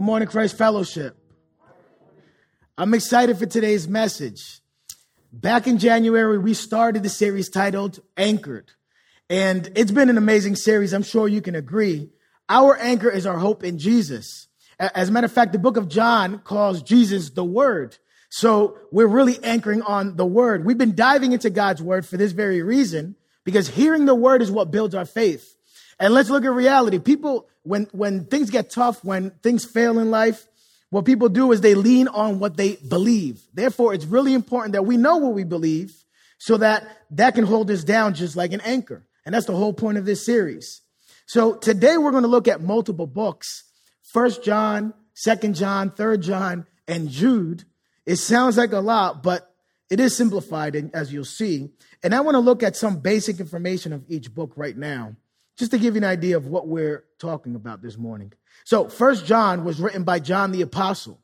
Good 0.00 0.06
morning, 0.06 0.28
Christ 0.28 0.56
Fellowship. 0.56 1.14
I'm 2.78 2.94
excited 2.94 3.36
for 3.36 3.44
today's 3.44 3.86
message. 3.86 4.62
Back 5.30 5.66
in 5.66 5.76
January, 5.76 6.38
we 6.38 6.54
started 6.54 7.02
the 7.02 7.10
series 7.10 7.50
titled 7.50 8.00
Anchored. 8.16 8.72
And 9.28 9.70
it's 9.74 9.90
been 9.90 10.08
an 10.08 10.16
amazing 10.16 10.56
series. 10.56 10.94
I'm 10.94 11.02
sure 11.02 11.28
you 11.28 11.42
can 11.42 11.54
agree. 11.54 12.08
Our 12.48 12.78
anchor 12.78 13.10
is 13.10 13.26
our 13.26 13.36
hope 13.36 13.62
in 13.62 13.76
Jesus. 13.76 14.48
As 14.78 15.10
a 15.10 15.12
matter 15.12 15.26
of 15.26 15.32
fact, 15.32 15.52
the 15.52 15.58
book 15.58 15.76
of 15.76 15.86
John 15.86 16.38
calls 16.38 16.82
Jesus 16.82 17.28
the 17.28 17.44
Word. 17.44 17.98
So 18.30 18.78
we're 18.90 19.06
really 19.06 19.38
anchoring 19.44 19.82
on 19.82 20.16
the 20.16 20.24
Word. 20.24 20.64
We've 20.64 20.78
been 20.78 20.94
diving 20.94 21.32
into 21.32 21.50
God's 21.50 21.82
Word 21.82 22.06
for 22.06 22.16
this 22.16 22.32
very 22.32 22.62
reason, 22.62 23.16
because 23.44 23.68
hearing 23.68 24.06
the 24.06 24.14
Word 24.14 24.40
is 24.40 24.50
what 24.50 24.70
builds 24.70 24.94
our 24.94 25.04
faith. 25.04 25.58
And 25.98 26.14
let's 26.14 26.30
look 26.30 26.46
at 26.46 26.52
reality. 26.52 26.98
People, 26.98 27.48
when, 27.62 27.84
when 27.92 28.24
things 28.26 28.50
get 28.50 28.70
tough, 28.70 29.04
when 29.04 29.30
things 29.42 29.64
fail 29.64 29.98
in 29.98 30.10
life, 30.10 30.46
what 30.90 31.04
people 31.04 31.28
do 31.28 31.52
is 31.52 31.60
they 31.60 31.74
lean 31.74 32.08
on 32.08 32.40
what 32.40 32.56
they 32.56 32.76
believe. 32.76 33.40
Therefore, 33.54 33.94
it's 33.94 34.04
really 34.04 34.34
important 34.34 34.72
that 34.72 34.86
we 34.86 34.96
know 34.96 35.18
what 35.18 35.34
we 35.34 35.44
believe 35.44 35.94
so 36.38 36.56
that 36.56 36.86
that 37.12 37.34
can 37.34 37.44
hold 37.44 37.70
us 37.70 37.84
down 37.84 38.14
just 38.14 38.34
like 38.34 38.52
an 38.52 38.60
anchor. 38.62 39.06
And 39.24 39.34
that's 39.34 39.46
the 39.46 39.54
whole 39.54 39.72
point 39.72 39.98
of 39.98 40.04
this 40.04 40.24
series. 40.24 40.82
So 41.26 41.54
today 41.54 41.96
we're 41.96 42.10
going 42.10 42.24
to 42.24 42.28
look 42.28 42.48
at 42.48 42.60
multiple 42.60 43.06
books. 43.06 43.64
First 44.02 44.42
John, 44.42 44.94
Second 45.14 45.54
John, 45.54 45.90
Third 45.90 46.22
John, 46.22 46.66
and 46.88 47.08
Jude. 47.08 47.64
It 48.04 48.16
sounds 48.16 48.56
like 48.56 48.72
a 48.72 48.80
lot, 48.80 49.22
but 49.22 49.54
it 49.90 50.00
is 50.00 50.16
simplified 50.16 50.90
as 50.92 51.12
you'll 51.12 51.24
see. 51.24 51.68
And 52.02 52.14
I 52.14 52.20
want 52.20 52.34
to 52.34 52.40
look 52.40 52.62
at 52.62 52.74
some 52.74 52.98
basic 52.98 53.38
information 53.38 53.92
of 53.92 54.04
each 54.08 54.34
book 54.34 54.54
right 54.56 54.76
now 54.76 55.14
just 55.60 55.70
to 55.70 55.78
give 55.78 55.94
you 55.94 56.00
an 56.00 56.04
idea 56.04 56.36
of 56.36 56.46
what 56.46 56.66
we're 56.66 57.04
talking 57.18 57.54
about 57.54 57.82
this 57.82 57.96
morning. 57.96 58.32
So, 58.64 58.88
First 58.88 59.26
John 59.26 59.64
was 59.64 59.80
written 59.80 60.02
by 60.02 60.18
John 60.18 60.50
the 60.50 60.62
Apostle. 60.62 61.20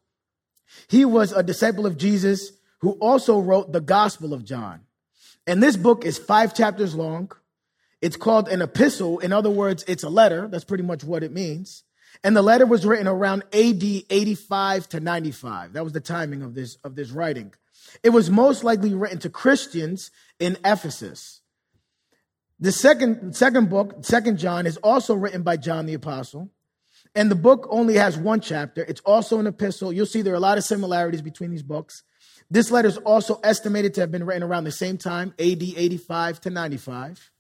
He 0.89 1.05
was 1.05 1.33
a 1.33 1.43
disciple 1.43 1.87
of 1.87 1.97
Jesus 1.97 2.53
who 2.81 2.93
also 2.93 3.41
wrote 3.41 3.73
the 3.73 3.81
Gospel 3.81 4.33
of 4.33 4.45
John. 4.45 4.83
And 5.47 5.63
this 5.63 5.77
book 5.77 6.05
is 6.05 6.19
five 6.19 6.55
chapters 6.55 6.95
long. 6.95 7.33
It's 8.01 8.17
called 8.17 8.49
an 8.49 8.63
epistle. 8.63 9.19
In 9.19 9.33
other 9.33 9.51
words, 9.51 9.85
it's 9.89 10.03
a 10.03 10.09
letter. 10.09 10.49
That's 10.49 10.65
pretty 10.65 10.85
much 10.85 11.03
what 11.03 11.23
it 11.23 11.33
means. 11.33 11.83
And 12.23 12.37
the 12.37 12.43
letter 12.43 12.67
was 12.67 12.87
written 12.87 13.09
around 13.09 13.43
AD 13.53 13.83
85 13.83 14.89
to 14.91 15.01
95. 15.01 15.73
That 15.73 15.85
was 15.85 15.93
the 15.93 16.01
timing 16.01 16.43
of 16.43 16.55
this, 16.55 16.77
of 16.85 16.95
this 16.95 17.11
writing. 17.11 17.53
It 18.03 18.11
was 18.11 18.31
most 18.31 18.65
likely 18.65 18.95
written 18.95 19.19
to 19.21 19.31
Christians 19.31 20.11
in 20.39 20.59
Ephesus. 20.65 21.41
The 22.59 22.73
second, 22.73 23.37
second 23.37 23.69
book, 23.69 24.05
Second 24.05 24.39
John, 24.39 24.67
is 24.67 24.79
also 24.79 25.15
written 25.15 25.43
by 25.43 25.57
John 25.57 25.87
the 25.87 25.95
Apostle. 25.95 26.51
And 27.15 27.31
the 27.31 27.37
book 27.37 27.67
only 27.71 27.95
has 27.95 28.17
one 28.17 28.41
chapter. 28.41 28.85
It's 28.85 29.01
also 29.03 29.39
an 29.39 29.47
epistle. 29.47 29.93
You'll 29.93 30.07
see 30.07 30.23
there 30.23 30.33
are 30.33 30.37
a 30.37 30.41
lot 30.41 30.59
of 30.59 30.65
similarities 30.65 31.23
between 31.23 31.51
these 31.51 31.63
books. 31.63 32.03
This 32.51 32.71
letter 32.71 32.89
is 32.89 32.99
also 32.99 33.41
estimated 33.43 33.95
to 33.95 34.01
have 34.03 34.13
been 34.13 34.25
written 34.25 34.43
around 34.43 34.65
the 34.65 34.73
same 34.73 34.99
time, 34.99 35.35
AD 35.39 35.63
85 35.63 36.41
to 36.43 36.51
95. 36.51 37.31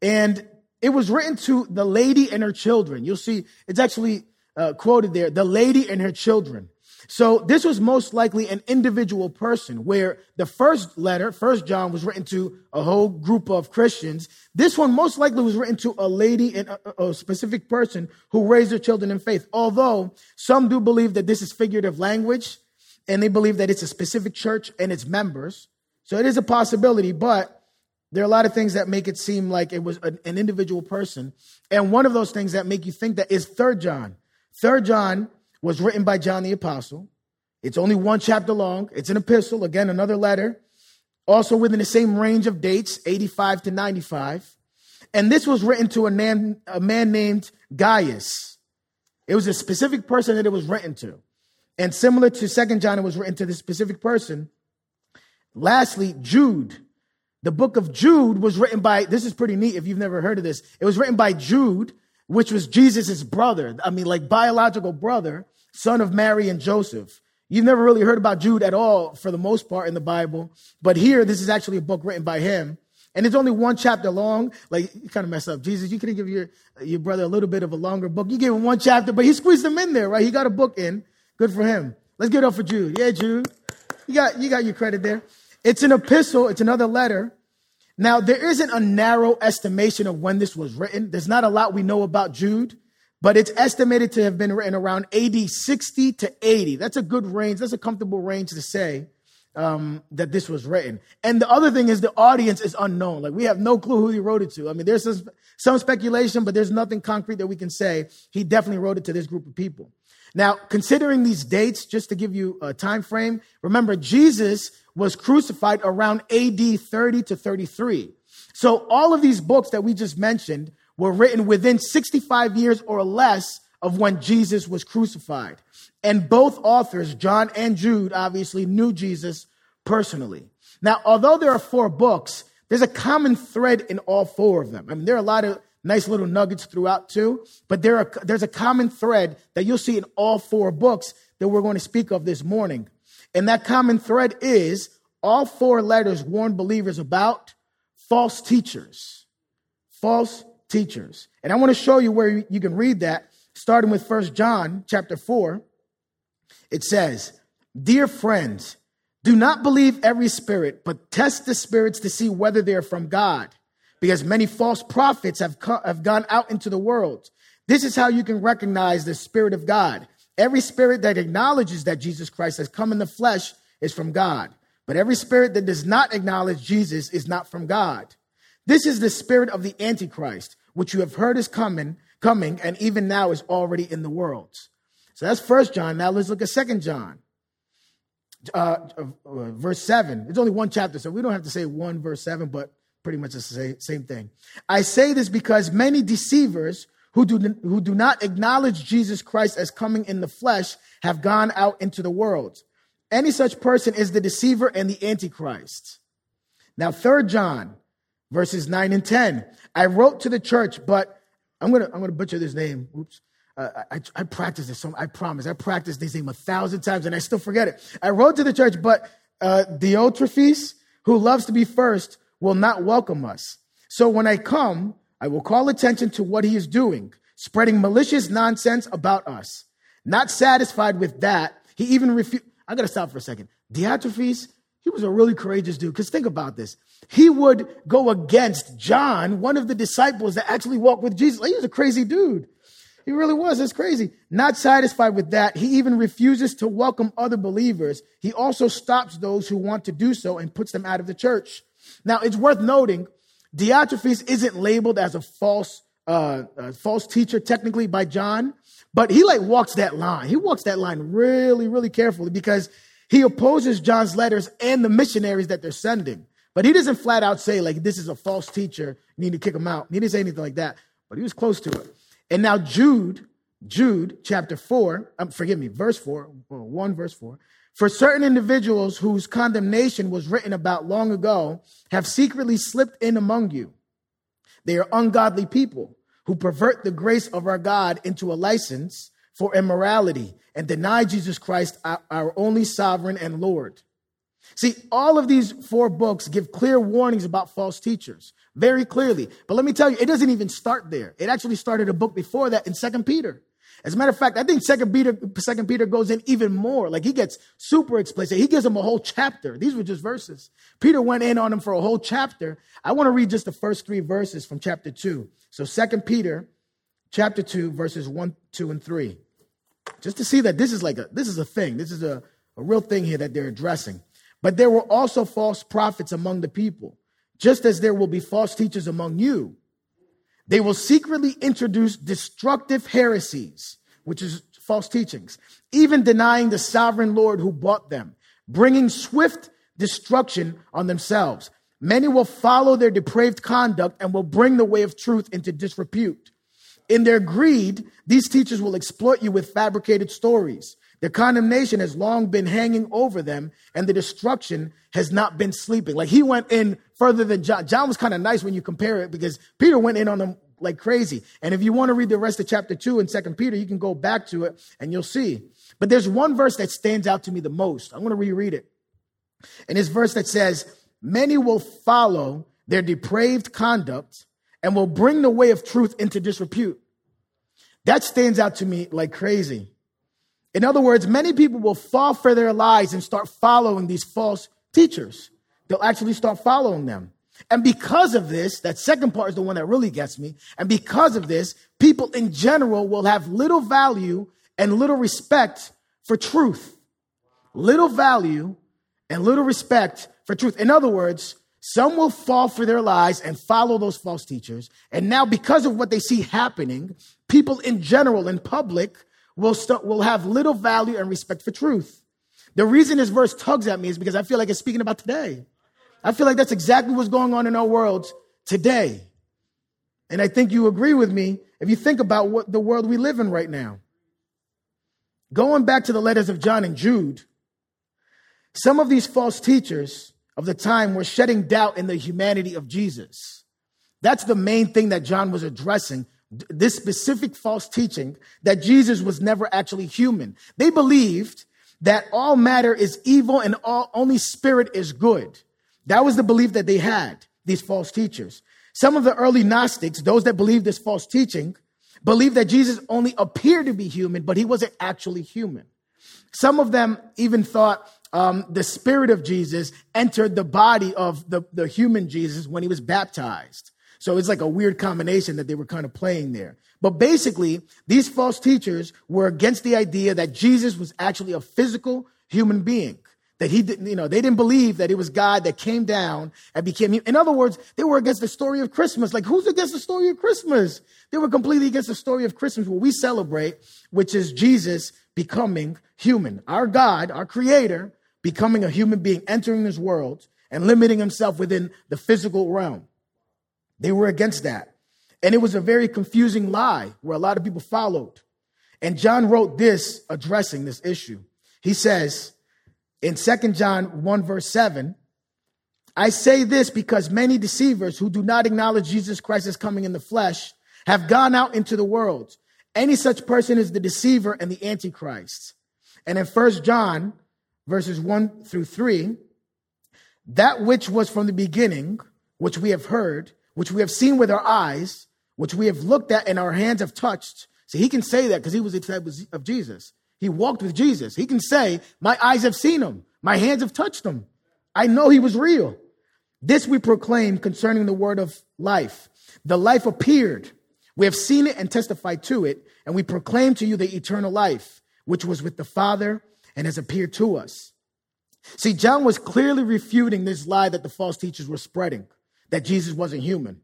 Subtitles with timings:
[0.00, 0.46] And
[0.80, 3.04] it was written to the lady and her children.
[3.04, 4.24] You'll see it's actually
[4.56, 6.68] uh, quoted there the lady and her children.
[7.08, 12.04] So this was most likely an individual person where the first letter, first John was
[12.04, 14.28] written to a whole group of Christians.
[14.54, 18.46] This one most likely was written to a lady and a, a specific person who
[18.46, 19.46] raised their children in faith.
[19.52, 22.58] Although some do believe that this is figurative language
[23.08, 25.68] and they believe that it's a specific church and its members.
[26.04, 27.62] So it is a possibility, but
[28.12, 30.36] there are a lot of things that make it seem like it was an, an
[30.36, 31.32] individual person.
[31.70, 34.16] And one of those things that make you think that is third John.
[34.54, 35.28] Third John
[35.62, 37.08] was written by John the Apostle.
[37.62, 38.90] It's only one chapter long.
[38.92, 40.60] It's an epistle, again, another letter,
[41.26, 44.56] also within the same range of dates, 85 to 95.
[45.14, 48.58] And this was written to a man, a man named Gaius.
[49.28, 51.20] It was a specific person that it was written to.
[51.78, 54.50] And similar to Second John, it was written to this specific person.
[55.54, 56.76] Lastly, Jude.
[57.44, 60.38] The book of Jude was written by, this is pretty neat if you've never heard
[60.38, 60.62] of this.
[60.80, 61.92] It was written by Jude,
[62.32, 63.76] which was Jesus' brother.
[63.84, 67.20] I mean, like biological brother son of Mary and Joseph.
[67.48, 70.50] You've never really heard about Jude at all for the most part in the Bible,
[70.80, 72.78] but here this is actually a book written by him.
[73.14, 74.52] And it's only one chapter long.
[74.70, 75.60] Like you kind of mess up.
[75.60, 76.50] Jesus, you could have given your,
[76.82, 78.28] your brother a little bit of a longer book.
[78.30, 80.24] You gave him one chapter, but he squeezed them in there, right?
[80.24, 81.04] He got a book in.
[81.36, 81.94] Good for him.
[82.16, 82.98] Let's get it up for Jude.
[82.98, 83.48] Yeah, Jude.
[84.06, 85.22] You got, you got your credit there.
[85.62, 86.48] It's an epistle.
[86.48, 87.34] It's another letter.
[87.98, 91.10] Now, there isn't a narrow estimation of when this was written.
[91.10, 92.76] There's not a lot we know about Jude
[93.22, 96.76] but it's estimated to have been written around AD 60 to 80.
[96.76, 97.60] That's a good range.
[97.60, 99.06] That's a comfortable range to say
[99.54, 101.00] um, that this was written.
[101.22, 103.22] And the other thing is the audience is unknown.
[103.22, 104.68] Like we have no clue who he wrote it to.
[104.68, 108.08] I mean, there's some, some speculation, but there's nothing concrete that we can say.
[108.32, 109.92] He definitely wrote it to this group of people.
[110.34, 115.80] Now, considering these dates, just to give you a time frame, remember Jesus was crucified
[115.84, 118.12] around AD 30 to 33.
[118.54, 123.02] So all of these books that we just mentioned were written within 65 years or
[123.02, 125.56] less of when Jesus was crucified.
[126.02, 129.46] And both authors, John and Jude, obviously knew Jesus
[129.84, 130.44] personally.
[130.80, 134.86] Now, although there are four books, there's a common thread in all four of them.
[134.88, 138.10] I mean, there are a lot of nice little nuggets throughout too, but there are,
[138.22, 141.80] there's a common thread that you'll see in all four books that we're going to
[141.80, 142.88] speak of this morning.
[143.34, 144.90] And that common thread is
[145.22, 147.54] all four letters warn believers about
[148.08, 149.26] false teachers.
[149.90, 151.28] False teachers.
[151.42, 154.84] And I want to show you where you can read that, starting with First John
[154.86, 155.62] chapter 4.
[156.70, 157.38] It says,
[157.80, 158.76] Dear friends,
[159.24, 163.54] do not believe every spirit, but test the spirits to see whether they're from God,
[164.02, 167.30] because many false prophets have, co- have gone out into the world.
[167.68, 170.08] This is how you can recognize the Spirit of God.
[170.36, 174.52] Every spirit that acknowledges that Jesus Christ has come in the flesh is from God.
[174.88, 178.16] But every spirit that does not acknowledge Jesus is not from God.
[178.66, 182.76] This is the spirit of the Antichrist, which you have heard is coming, coming, and
[182.82, 184.58] even now is already in the world.
[185.14, 185.96] So that's First John.
[185.96, 187.20] Now let's look at Second John,
[188.52, 189.04] uh, uh,
[189.52, 190.26] verse seven.
[190.28, 192.72] It's only one chapter, so we don't have to say one verse seven, but
[193.02, 194.30] pretty much the same thing.
[194.68, 199.70] I say this because many deceivers who do, who do not acknowledge Jesus Christ as
[199.70, 202.58] coming in the flesh have gone out into the world.
[203.10, 205.98] Any such person is the deceiver and the antichrist.
[206.78, 207.76] Now, third John,
[208.30, 209.44] verses 9 and 10.
[209.74, 211.20] I wrote to the church, but
[211.60, 212.88] I'm gonna I'm gonna butcher this name.
[212.98, 213.20] Oops.
[213.56, 215.46] Uh, I, I practice this, so I promise.
[215.46, 217.98] I practiced this name a thousand times and I still forget it.
[218.02, 219.10] I wrote to the church, but
[219.42, 220.72] uh, Diotrephes,
[221.02, 223.58] who loves to be first, will not welcome us.
[223.88, 228.28] So when I come, I will call attention to what he is doing, spreading malicious
[228.28, 229.64] nonsense about us.
[230.04, 232.44] Not satisfied with that, he even refused.
[232.66, 233.48] I gotta stop for a second.
[233.72, 234.48] Diotrephes,
[234.82, 235.92] he was a really courageous dude.
[235.92, 236.76] Because think about this.
[237.08, 241.46] He would go against John, one of the disciples that actually walked with Jesus.
[241.46, 242.48] He was a crazy dude.
[243.04, 243.60] He really was.
[243.60, 244.10] It's crazy.
[244.30, 248.02] Not satisfied with that, he even refuses to welcome other believers.
[248.20, 251.14] He also stops those who want to do so and puts them out of the
[251.14, 251.62] church.
[252.04, 253.06] Now, it's worth noting
[253.54, 258.54] Diotrephes isn't labeled as a false uh, a false teacher technically by John,
[258.92, 260.28] but he like walks that line.
[260.28, 262.68] He walks that line really, really carefully because
[263.08, 266.26] he opposes John's letters and the missionaries that they're sending.
[266.54, 268.98] But he doesn't flat out say like this is a false teacher.
[269.16, 269.86] You need to kick him out.
[269.90, 270.76] He didn't say anything like that,
[271.08, 271.94] but he was close to it.
[272.30, 273.26] And now Jude,
[273.66, 277.38] Jude chapter four, um, forgive me, verse four, one verse four.
[277.74, 283.50] For certain individuals whose condemnation was written about long ago have secretly slipped in among
[283.50, 283.72] you.
[284.64, 289.54] They are ungodly people who pervert the grace of our God into a license for
[289.54, 293.80] immorality and deny Jesus Christ, our, only sovereign and Lord.
[294.54, 299.28] See, all of these four books give clear warnings about false teachers, very clearly.
[299.46, 301.14] But let me tell you, it doesn't even start there.
[301.18, 303.42] It actually started a book before that in Second Peter.
[303.84, 306.88] As a matter of fact, I think Second Peter, Second Peter goes in even more.
[306.88, 308.38] Like he gets super explicit.
[308.38, 309.58] He gives them a whole chapter.
[309.58, 310.50] These were just verses.
[310.78, 312.58] Peter went in on them for a whole chapter.
[312.84, 315.30] I want to read just the first three verses from chapter two.
[315.50, 316.48] So Second Peter,
[317.10, 319.18] chapter two, verses one, two, and three,
[320.00, 321.76] just to see that this is like a this is a thing.
[321.76, 322.22] This is a,
[322.56, 324.00] a real thing here that they're addressing.
[324.42, 326.98] But there were also false prophets among the people,
[327.36, 329.56] just as there will be false teachers among you
[330.52, 335.38] they will secretly introduce destructive heresies, which is false teachings,
[335.72, 338.16] even denying the sovereign Lord who bought them,
[338.46, 341.48] bringing swift destruction on themselves.
[341.80, 346.32] Many will follow their depraved conduct and will bring the way of truth into disrepute.
[346.86, 350.76] In their greed, these teachers will exploit you with fabricated stories.
[351.00, 355.96] The condemnation has long been hanging over them, and the destruction has not been sleeping.
[355.96, 357.66] Like he went in further than John.
[357.66, 360.36] John was kind of nice when you compare it because Peter went in on them
[360.62, 361.22] like crazy.
[361.42, 363.66] And if you want to read the rest of chapter two in Second Peter, you
[363.66, 365.42] can go back to it and you'll see.
[365.78, 367.92] But there's one verse that stands out to me the most.
[367.92, 368.66] I'm going to reread it.
[369.68, 370.64] And this verse that says,
[371.02, 374.26] Many will follow their depraved conduct
[374.62, 376.80] and will bring the way of truth into disrepute.
[377.84, 379.68] That stands out to me like crazy.
[380.54, 384.48] In other words, many people will fall for their lies and start following these false
[384.72, 385.30] teachers.
[385.66, 387.12] They'll actually start following them.
[387.50, 390.34] And because of this, that second part is the one that really gets me.
[390.58, 394.26] And because of this, people in general will have little value
[394.58, 395.72] and little respect
[396.04, 396.76] for truth.
[397.54, 398.56] Little value
[399.10, 400.58] and little respect for truth.
[400.58, 404.68] In other words, some will fall for their lies and follow those false teachers.
[404.90, 406.96] And now, because of what they see happening,
[407.28, 408.96] people in general, in public,
[409.36, 412.02] will, start, will have little value and respect for truth.
[412.54, 414.98] The reason this verse tugs at me is because I feel like it's speaking about
[414.98, 415.46] today.
[416.02, 418.06] I feel like that's exactly what's going on in our world
[418.46, 419.00] today.
[420.10, 422.96] And I think you agree with me if you think about what the world we
[422.96, 423.78] live in right now.
[425.32, 427.22] Going back to the letters of John and Jude,
[428.54, 432.68] some of these false teachers of the time were shedding doubt in the humanity of
[432.68, 433.44] Jesus.
[434.02, 436.06] That's the main thing that John was addressing
[436.48, 440.36] this specific false teaching that Jesus was never actually human.
[440.56, 441.44] They believed
[441.82, 445.40] that all matter is evil and all only spirit is good.
[445.86, 448.42] That was the belief that they had, these false teachers.
[448.72, 451.56] Some of the early Gnostics, those that believed this false teaching,
[452.04, 455.66] believed that Jesus only appeared to be human, but he wasn't actually human.
[456.32, 461.42] Some of them even thought um, the spirit of Jesus entered the body of the,
[461.52, 463.70] the human Jesus when he was baptized.
[463.98, 466.56] So it's like a weird combination that they were kind of playing there.
[466.80, 472.08] But basically, these false teachers were against the idea that Jesus was actually a physical
[472.28, 472.98] human being.
[473.42, 476.30] That he didn't, you know, they didn't believe that it was God that came down
[476.54, 479.12] and became, in other words, they were against the story of Christmas.
[479.12, 480.80] Like, who's against the story of Christmas?
[481.10, 483.56] They were completely against the story of Christmas, what we celebrate,
[483.90, 486.40] which is Jesus becoming human.
[486.46, 491.72] Our God, our creator, becoming a human being, entering this world and limiting himself within
[491.88, 492.86] the physical realm.
[493.80, 494.76] They were against that.
[495.20, 498.20] And it was a very confusing lie where a lot of people followed.
[498.80, 501.24] And John wrote this addressing this issue.
[501.60, 502.34] He says,
[503.02, 504.94] in 2 John 1, verse 7,
[505.96, 509.92] I say this because many deceivers who do not acknowledge Jesus Christ as coming in
[509.92, 510.54] the flesh
[510.86, 512.36] have gone out into the world.
[512.74, 515.54] Any such person is the deceiver and the antichrist.
[516.06, 517.12] And in 1 John,
[517.66, 519.16] verses 1 through 3,
[520.28, 522.00] that which was from the beginning,
[522.38, 526.10] which we have heard, which we have seen with our eyes, which we have looked
[526.10, 527.48] at and our hands have touched.
[527.66, 529.92] See, he can say that because he was a disciple of Jesus.
[530.22, 531.16] He walked with Jesus.
[531.16, 534.26] He can say, My eyes have seen him, my hands have touched him.
[534.72, 535.76] I know he was real.
[536.40, 539.08] This we proclaim concerning the word of life.
[539.44, 540.52] The life appeared.
[540.94, 544.30] We have seen it and testified to it, and we proclaim to you the eternal
[544.30, 546.22] life, which was with the Father
[546.54, 547.72] and has appeared to us.
[548.56, 552.06] See, John was clearly refuting this lie that the false teachers were spreading,
[552.50, 553.60] that Jesus wasn't human.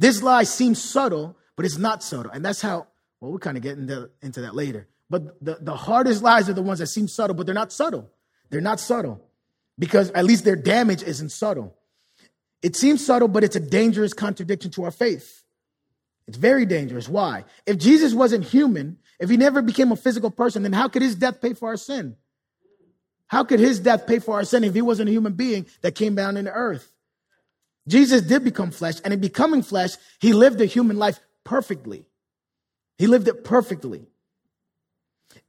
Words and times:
This 0.00 0.20
lie 0.20 0.42
seems 0.42 0.82
subtle, 0.82 1.36
but 1.54 1.64
it's 1.64 1.78
not 1.78 2.02
subtle. 2.02 2.32
And 2.32 2.44
that's 2.44 2.60
how, 2.60 2.88
well, 3.20 3.30
we'll 3.30 3.38
kind 3.38 3.56
of 3.56 3.62
get 3.62 3.78
into, 3.78 4.10
into 4.20 4.40
that 4.40 4.56
later. 4.56 4.88
But 5.12 5.44
the, 5.44 5.58
the 5.60 5.76
hardest 5.76 6.22
lies 6.22 6.48
are 6.48 6.54
the 6.54 6.62
ones 6.62 6.78
that 6.78 6.86
seem 6.86 7.06
subtle, 7.06 7.36
but 7.36 7.44
they're 7.44 7.54
not 7.54 7.70
subtle. 7.70 8.10
They're 8.48 8.62
not 8.62 8.80
subtle 8.80 9.22
because 9.78 10.10
at 10.12 10.24
least 10.24 10.46
their 10.46 10.56
damage 10.56 11.02
isn't 11.02 11.28
subtle. 11.28 11.76
It 12.62 12.76
seems 12.76 13.04
subtle, 13.04 13.28
but 13.28 13.44
it's 13.44 13.54
a 13.54 13.60
dangerous 13.60 14.14
contradiction 14.14 14.70
to 14.70 14.84
our 14.84 14.90
faith. 14.90 15.44
It's 16.26 16.38
very 16.38 16.64
dangerous. 16.64 17.10
Why? 17.10 17.44
If 17.66 17.76
Jesus 17.76 18.14
wasn't 18.14 18.46
human, 18.46 18.96
if 19.20 19.28
he 19.28 19.36
never 19.36 19.60
became 19.60 19.92
a 19.92 19.96
physical 19.96 20.30
person, 20.30 20.62
then 20.62 20.72
how 20.72 20.88
could 20.88 21.02
his 21.02 21.14
death 21.14 21.42
pay 21.42 21.52
for 21.52 21.68
our 21.68 21.76
sin? 21.76 22.16
How 23.26 23.44
could 23.44 23.60
his 23.60 23.80
death 23.80 24.06
pay 24.06 24.18
for 24.18 24.36
our 24.36 24.44
sin 24.44 24.64
if 24.64 24.72
he 24.72 24.80
wasn't 24.80 25.10
a 25.10 25.12
human 25.12 25.34
being 25.34 25.66
that 25.82 25.94
came 25.94 26.14
down 26.14 26.38
in 26.38 26.46
the 26.46 26.52
earth? 26.52 26.90
Jesus 27.86 28.22
did 28.22 28.44
become 28.44 28.70
flesh, 28.70 28.94
and 29.04 29.12
in 29.12 29.20
becoming 29.20 29.60
flesh, 29.60 29.90
he 30.20 30.32
lived 30.32 30.58
a 30.62 30.64
human 30.64 30.96
life 30.96 31.20
perfectly. 31.44 32.06
He 32.96 33.06
lived 33.06 33.28
it 33.28 33.44
perfectly. 33.44 34.06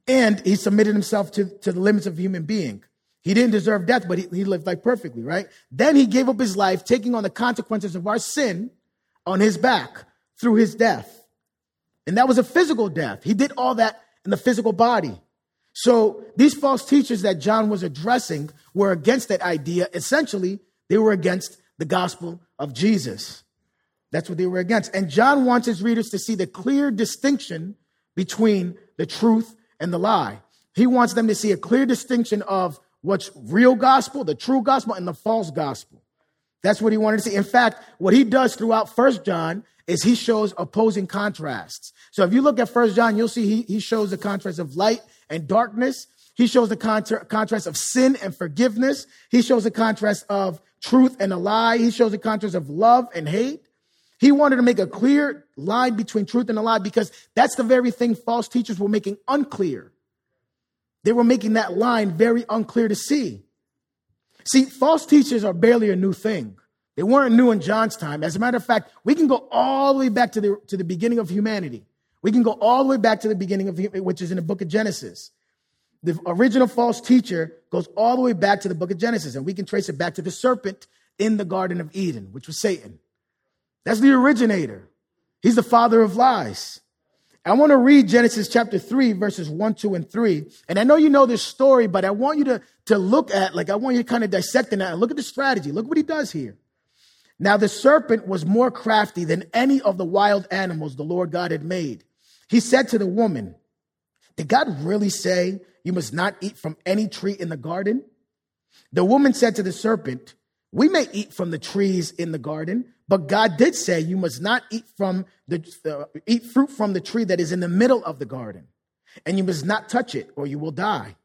And 0.07 0.45
he 0.45 0.55
submitted 0.55 0.93
himself 0.93 1.31
to, 1.33 1.45
to 1.60 1.72
the 1.72 1.79
limits 1.79 2.05
of 2.05 2.17
human 2.17 2.43
being. 2.43 2.83
He 3.22 3.33
didn't 3.33 3.51
deserve 3.51 3.86
death, 3.86 4.05
but 4.07 4.17
he, 4.17 4.27
he 4.33 4.43
lived 4.43 4.65
like 4.65 4.83
perfectly, 4.83 5.24
right? 5.24 5.48
Then 5.72 5.95
he 5.95 6.05
gave 6.05 6.27
up 6.27 6.39
his 6.39 6.57
life, 6.57 6.83
taking 6.83 7.15
on 7.15 7.24
the 7.24 7.29
consequences 7.29 7.95
of 7.95 8.05
our 8.05 8.19
sin 8.19 8.69
on 9.25 9.39
his 9.39 9.57
back 9.57 10.05
through 10.39 10.55
his 10.55 10.75
death. 10.75 11.25
And 12.05 12.17
that 12.17 12.27
was 12.27 12.38
a 12.38 12.43
physical 12.43 12.89
death. 12.89 13.24
He 13.24 13.33
did 13.33 13.53
all 13.55 13.75
that 13.75 14.01
in 14.25 14.31
the 14.31 14.38
physical 14.38 14.74
body. 14.74 15.17
So 15.72 16.25
these 16.36 16.53
false 16.53 16.86
teachers 16.86 17.22
that 17.22 17.39
John 17.39 17.69
was 17.69 17.81
addressing 17.81 18.51
were 18.74 18.91
against 18.91 19.29
that 19.29 19.41
idea. 19.41 19.88
Essentially, 19.93 20.60
they 20.89 20.98
were 20.98 21.13
against 21.13 21.57
the 21.77 21.86
gospel 21.86 22.41
of 22.60 22.74
Jesus. 22.74 23.43
That's 24.12 24.29
what 24.29 24.38
they 24.38 24.45
were 24.45 24.60
against. 24.60 24.93
And 24.93 25.10
John 25.10 25.45
wants 25.45 25.65
his 25.65 25.81
readers 25.81 26.10
to 26.10 26.19
see 26.19 26.36
the 26.36 26.45
clear 26.45 26.91
distinction 26.91 27.75
between 28.15 28.77
the 28.98 29.07
truth 29.07 29.55
and 29.80 29.94
the 29.94 30.00
lie. 30.00 30.39
He 30.75 30.88
wants 30.88 31.13
them 31.13 31.27
to 31.27 31.36
see 31.36 31.51
a 31.51 31.58
clear 31.58 31.86
distinction 31.86 32.42
of 32.44 32.80
what's 33.01 33.30
real 33.36 33.75
gospel, 33.75 34.24
the 34.24 34.36
true 34.36 34.62
gospel, 34.62 34.94
and 34.94 35.08
the 35.08 35.13
false 35.13 35.51
gospel. 35.51 36.01
That's 36.63 36.82
what 36.82 36.94
he 36.94 36.98
wanted 36.98 37.18
to 37.18 37.30
see. 37.30 37.36
In 37.36 37.44
fact, 37.44 37.84
what 37.98 38.13
he 38.13 38.24
does 38.24 38.56
throughout 38.56 38.96
First 38.96 39.25
John 39.25 39.63
is 39.86 40.03
he 40.03 40.15
shows 40.15 40.53
opposing 40.58 41.08
contrasts. 41.08 41.92
So 42.12 42.24
if 42.24 42.34
you 42.34 42.42
look 42.42 42.60
at 42.60 42.70
First 42.70 42.96
John, 42.96 43.18
you'll 43.18 43.27
see 43.27 43.48
he, 43.48 43.62
he 43.63 43.80
shows 43.80 44.12
the 44.12 44.18
contrast 44.18 44.60
of 44.60 44.75
light 44.75 45.01
and 45.30 45.48
darkness. 45.48 46.08
He 46.36 46.48
shows 46.48 46.70
the 46.70 46.77
contra- 46.77 47.25
contrast 47.25 47.68
of 47.68 47.77
sin 47.77 48.18
and 48.24 48.36
forgiveness. 48.36 49.06
He 49.30 49.42
shows 49.42 49.65
the 49.65 49.72
contrast 49.72 50.25
of 50.30 50.62
truth 50.82 51.18
and 51.20 51.34
a 51.34 51.38
lie. 51.38 51.77
He 51.77 51.92
shows 51.92 52.12
the 52.12 52.18
contrast 52.18 52.56
of 52.56 52.70
love 52.70 53.08
and 53.13 53.27
hate. 53.27 53.62
He 54.24 54.32
wanted 54.32 54.56
to 54.56 54.62
make 54.62 54.80
a 54.80 54.88
clear 54.88 55.44
line 55.58 55.98
between 55.98 56.25
truth 56.25 56.48
and 56.48 56.58
a 56.58 56.62
lie 56.62 56.80
because 56.80 57.12
that's 57.36 57.58
the 57.58 57.63
very 57.63 57.92
thing 57.92 58.15
false 58.15 58.48
teachers 58.48 58.80
were 58.80 58.88
making 58.88 59.18
unclear. 59.27 59.92
They 61.03 61.12
were 61.12 61.25
making 61.25 61.53
that 61.53 61.75
line 61.77 62.12
very 62.12 62.46
unclear 62.48 62.88
to 62.88 62.96
see. 62.96 63.44
See, 64.46 64.63
false 64.63 65.06
teachers 65.06 65.44
are 65.44 65.51
barely 65.51 65.89
a 65.89 65.98
new 65.98 66.13
thing. 66.13 66.56
They 66.96 67.03
weren't 67.03 67.36
new 67.36 67.51
in 67.51 67.60
John's 67.60 67.98
time. 67.98 68.24
As 68.24 68.38
a 68.38 68.39
matter 68.39 68.56
of 68.56 68.65
fact, 68.65 68.92
we 69.03 69.13
can 69.13 69.27
go 69.27 69.46
all 69.51 69.92
the 69.92 70.00
way 70.00 70.08
back 70.08 70.32
to 70.32 70.39
the, 70.39 70.58
to 70.68 70.77
the 70.77 70.86
beginning 70.86 71.20
of 71.20 71.30
humanity. 71.30 71.86
We 72.22 72.32
can 72.32 72.44
go 72.44 72.53
all 72.53 72.86
the 72.86 72.92
way 72.92 72.98
back 72.98 73.20
to 73.22 73.27
the 73.27 73.36
beginning 73.36 73.68
of, 73.68 73.77
which 73.77 74.22
is 74.22 74.32
in 74.32 74.38
the 74.38 74.42
book 74.42 74.62
of 74.62 74.70
Genesis. 74.70 75.32
The 76.01 76.18
original 76.25 76.68
false 76.68 77.01
teacher 77.01 77.58
goes 77.72 77.88
all 77.98 78.15
the 78.15 78.22
way 78.22 78.32
back 78.32 78.62
to 78.62 78.70
the 78.70 78.75
book 78.75 78.89
of 78.92 78.98
Genesis, 78.98 79.36
and 79.36 79.46
we 79.46 79.53
can 79.53 79.65
trace 79.65 79.89
it 79.89 79.98
back 79.98 80.13
to 80.13 80.22
the 80.22 80.32
serpent 80.32 80.88
in 81.20 81.36
the 81.36 81.44
Garden 81.44 81.82
of 81.82 81.89
Eden, 81.92 82.30
which 82.32 82.48
was 82.48 82.62
Satan. 82.62 83.00
That's 83.85 83.99
the 83.99 84.11
originator. 84.11 84.89
He's 85.41 85.55
the 85.55 85.63
father 85.63 86.01
of 86.01 86.15
lies. 86.15 86.81
I 87.45 87.53
want 87.53 87.71
to 87.71 87.77
read 87.77 88.07
Genesis 88.07 88.47
chapter 88.47 88.79
3, 88.79 89.13
verses 89.13 89.49
1, 89.49 89.75
2, 89.75 89.95
and 89.95 90.09
3. 90.09 90.45
And 90.69 90.79
I 90.79 90.85
know 90.85 90.95
you 90.95 91.09
know 91.09 91.25
this 91.25 91.41
story, 91.41 91.87
but 91.87 92.05
I 92.05 92.11
want 92.11 92.37
you 92.37 92.45
to, 92.45 92.61
to 92.85 92.97
look 92.97 93.31
at, 93.31 93.53
like, 93.53 93.69
I 93.69 93.75
want 93.75 93.97
you 93.97 94.03
to 94.03 94.07
kind 94.07 94.23
of 94.23 94.29
dissect 94.29 94.71
it 94.71 94.81
and 94.81 94.99
look 94.99 95.11
at 95.11 95.17
the 95.17 95.23
strategy. 95.23 95.73
Look 95.73 95.87
what 95.87 95.97
he 95.97 96.03
does 96.03 96.31
here. 96.31 96.55
Now, 97.39 97.57
the 97.57 97.67
serpent 97.67 98.27
was 98.27 98.45
more 98.45 98.71
crafty 98.71 99.25
than 99.25 99.43
any 99.53 99.81
of 99.81 99.97
the 99.97 100.05
wild 100.05 100.47
animals 100.51 100.95
the 100.95 101.03
Lord 101.03 101.31
God 101.31 101.51
had 101.51 101.63
made. 101.63 102.05
He 102.47 102.61
said 102.61 102.87
to 102.89 102.97
the 102.97 103.07
woman, 103.07 103.55
Did 104.37 104.47
God 104.47 104.81
really 104.81 105.09
say 105.09 105.59
you 105.83 105.91
must 105.91 106.13
not 106.13 106.35
eat 106.39 106.57
from 106.57 106.77
any 106.85 107.09
tree 107.09 107.33
in 107.33 107.49
the 107.49 107.57
garden? 107.57 108.05
The 108.93 109.03
woman 109.03 109.33
said 109.33 109.57
to 109.57 109.63
the 109.63 109.73
serpent, 109.73 110.35
We 110.71 110.87
may 110.87 111.07
eat 111.11 111.33
from 111.33 111.51
the 111.51 111.59
trees 111.59 112.11
in 112.11 112.31
the 112.31 112.37
garden, 112.37 112.92
but 113.07 113.27
God 113.27 113.57
did 113.57 113.75
say, 113.75 114.00
"You 114.00 114.17
must 114.17 114.41
not 114.41 114.63
eat 114.72 114.86
from 114.95 115.25
the 115.48 115.60
uh, 115.86 116.19
eat 116.25 116.43
fruit 116.43 116.69
from 116.69 116.93
the 116.93 117.01
tree 117.01 117.24
that 117.25 117.39
is 117.39 117.51
in 117.51 117.60
the 117.60 117.67
middle 117.67 118.03
of 118.05 118.19
the 118.19 118.25
garden, 118.25 118.67
and 119.25 119.38
you 119.38 119.43
must 119.43 119.65
not 119.65 119.89
touch 119.89 120.15
it, 120.15 120.31
or 120.36 120.48
you 120.48 120.60
will 120.60 120.72
die." 120.72 121.15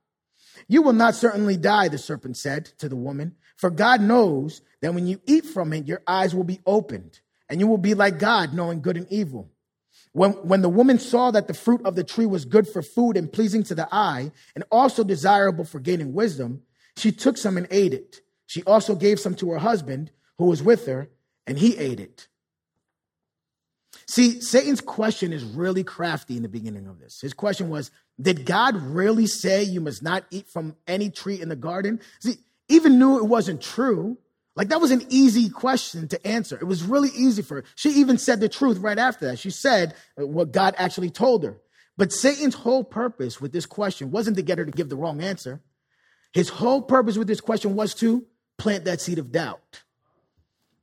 You 0.66 0.82
will 0.82 0.92
not 0.92 1.14
certainly 1.14 1.56
die, 1.56 1.88
the 1.88 1.98
serpent 1.98 2.36
said 2.36 2.66
to 2.78 2.88
the 2.88 2.96
woman, 2.96 3.36
for 3.56 3.70
God 3.70 4.00
knows 4.00 4.60
that 4.80 4.94
when 4.94 5.06
you 5.06 5.20
eat 5.26 5.44
from 5.44 5.72
it, 5.72 5.86
your 5.86 6.02
eyes 6.06 6.34
will 6.34 6.44
be 6.44 6.60
opened, 6.66 7.20
and 7.48 7.60
you 7.60 7.66
will 7.66 7.78
be 7.78 7.94
like 7.94 8.18
God, 8.18 8.54
knowing 8.54 8.80
good 8.80 8.96
and 8.96 9.06
evil. 9.10 9.50
When, 10.12 10.32
when 10.32 10.62
the 10.62 10.68
woman 10.68 10.98
saw 10.98 11.30
that 11.30 11.46
the 11.46 11.54
fruit 11.54 11.84
of 11.84 11.94
the 11.94 12.04
tree 12.04 12.26
was 12.26 12.44
good 12.44 12.66
for 12.66 12.82
food 12.82 13.16
and 13.16 13.32
pleasing 13.32 13.62
to 13.64 13.74
the 13.74 13.88
eye, 13.92 14.32
and 14.54 14.64
also 14.70 15.04
desirable 15.04 15.64
for 15.64 15.80
gaining 15.80 16.12
wisdom, 16.12 16.62
she 16.96 17.12
took 17.12 17.36
some 17.36 17.56
and 17.56 17.66
ate 17.70 17.94
it. 17.94 18.20
She 18.46 18.62
also 18.64 18.94
gave 18.94 19.20
some 19.20 19.34
to 19.36 19.50
her 19.50 19.58
husband, 19.58 20.10
who 20.38 20.46
was 20.46 20.62
with 20.62 20.86
her, 20.86 21.08
and 21.48 21.58
he 21.58 21.76
ate 21.76 22.00
it. 22.00 22.28
See, 24.06 24.40
Satan's 24.40 24.80
question 24.80 25.32
is 25.32 25.44
really 25.44 25.84
crafty 25.84 26.36
in 26.36 26.42
the 26.42 26.48
beginning 26.48 26.86
of 26.86 26.98
this. 26.98 27.20
His 27.20 27.34
question 27.34 27.68
was 27.68 27.90
Did 28.20 28.46
God 28.46 28.76
really 28.76 29.26
say 29.26 29.62
you 29.62 29.80
must 29.80 30.02
not 30.02 30.24
eat 30.30 30.48
from 30.48 30.76
any 30.86 31.10
tree 31.10 31.40
in 31.40 31.48
the 31.48 31.56
garden? 31.56 32.00
See, 32.20 32.36
even 32.68 32.98
knew 32.98 33.18
it 33.18 33.26
wasn't 33.26 33.60
true. 33.60 34.18
Like 34.56 34.68
that 34.68 34.80
was 34.80 34.90
an 34.90 35.06
easy 35.08 35.48
question 35.48 36.08
to 36.08 36.26
answer. 36.26 36.56
It 36.56 36.64
was 36.64 36.82
really 36.82 37.10
easy 37.10 37.42
for 37.42 37.56
her. 37.56 37.64
She 37.76 37.90
even 37.90 38.18
said 38.18 38.40
the 38.40 38.48
truth 38.48 38.78
right 38.78 38.98
after 38.98 39.26
that. 39.26 39.38
She 39.38 39.50
said 39.50 39.94
uh, 40.20 40.26
what 40.26 40.52
God 40.52 40.74
actually 40.78 41.10
told 41.10 41.44
her. 41.44 41.58
But 41.96 42.12
Satan's 42.12 42.54
whole 42.54 42.84
purpose 42.84 43.40
with 43.40 43.52
this 43.52 43.66
question 43.66 44.10
wasn't 44.10 44.36
to 44.36 44.42
get 44.42 44.58
her 44.58 44.64
to 44.64 44.70
give 44.70 44.88
the 44.88 44.96
wrong 44.96 45.22
answer. 45.22 45.60
His 46.32 46.48
whole 46.48 46.82
purpose 46.82 47.16
with 47.16 47.28
this 47.28 47.40
question 47.40 47.74
was 47.74 47.94
to 47.96 48.26
plant 48.56 48.84
that 48.84 49.00
seed 49.00 49.18
of 49.18 49.32
doubt. 49.32 49.82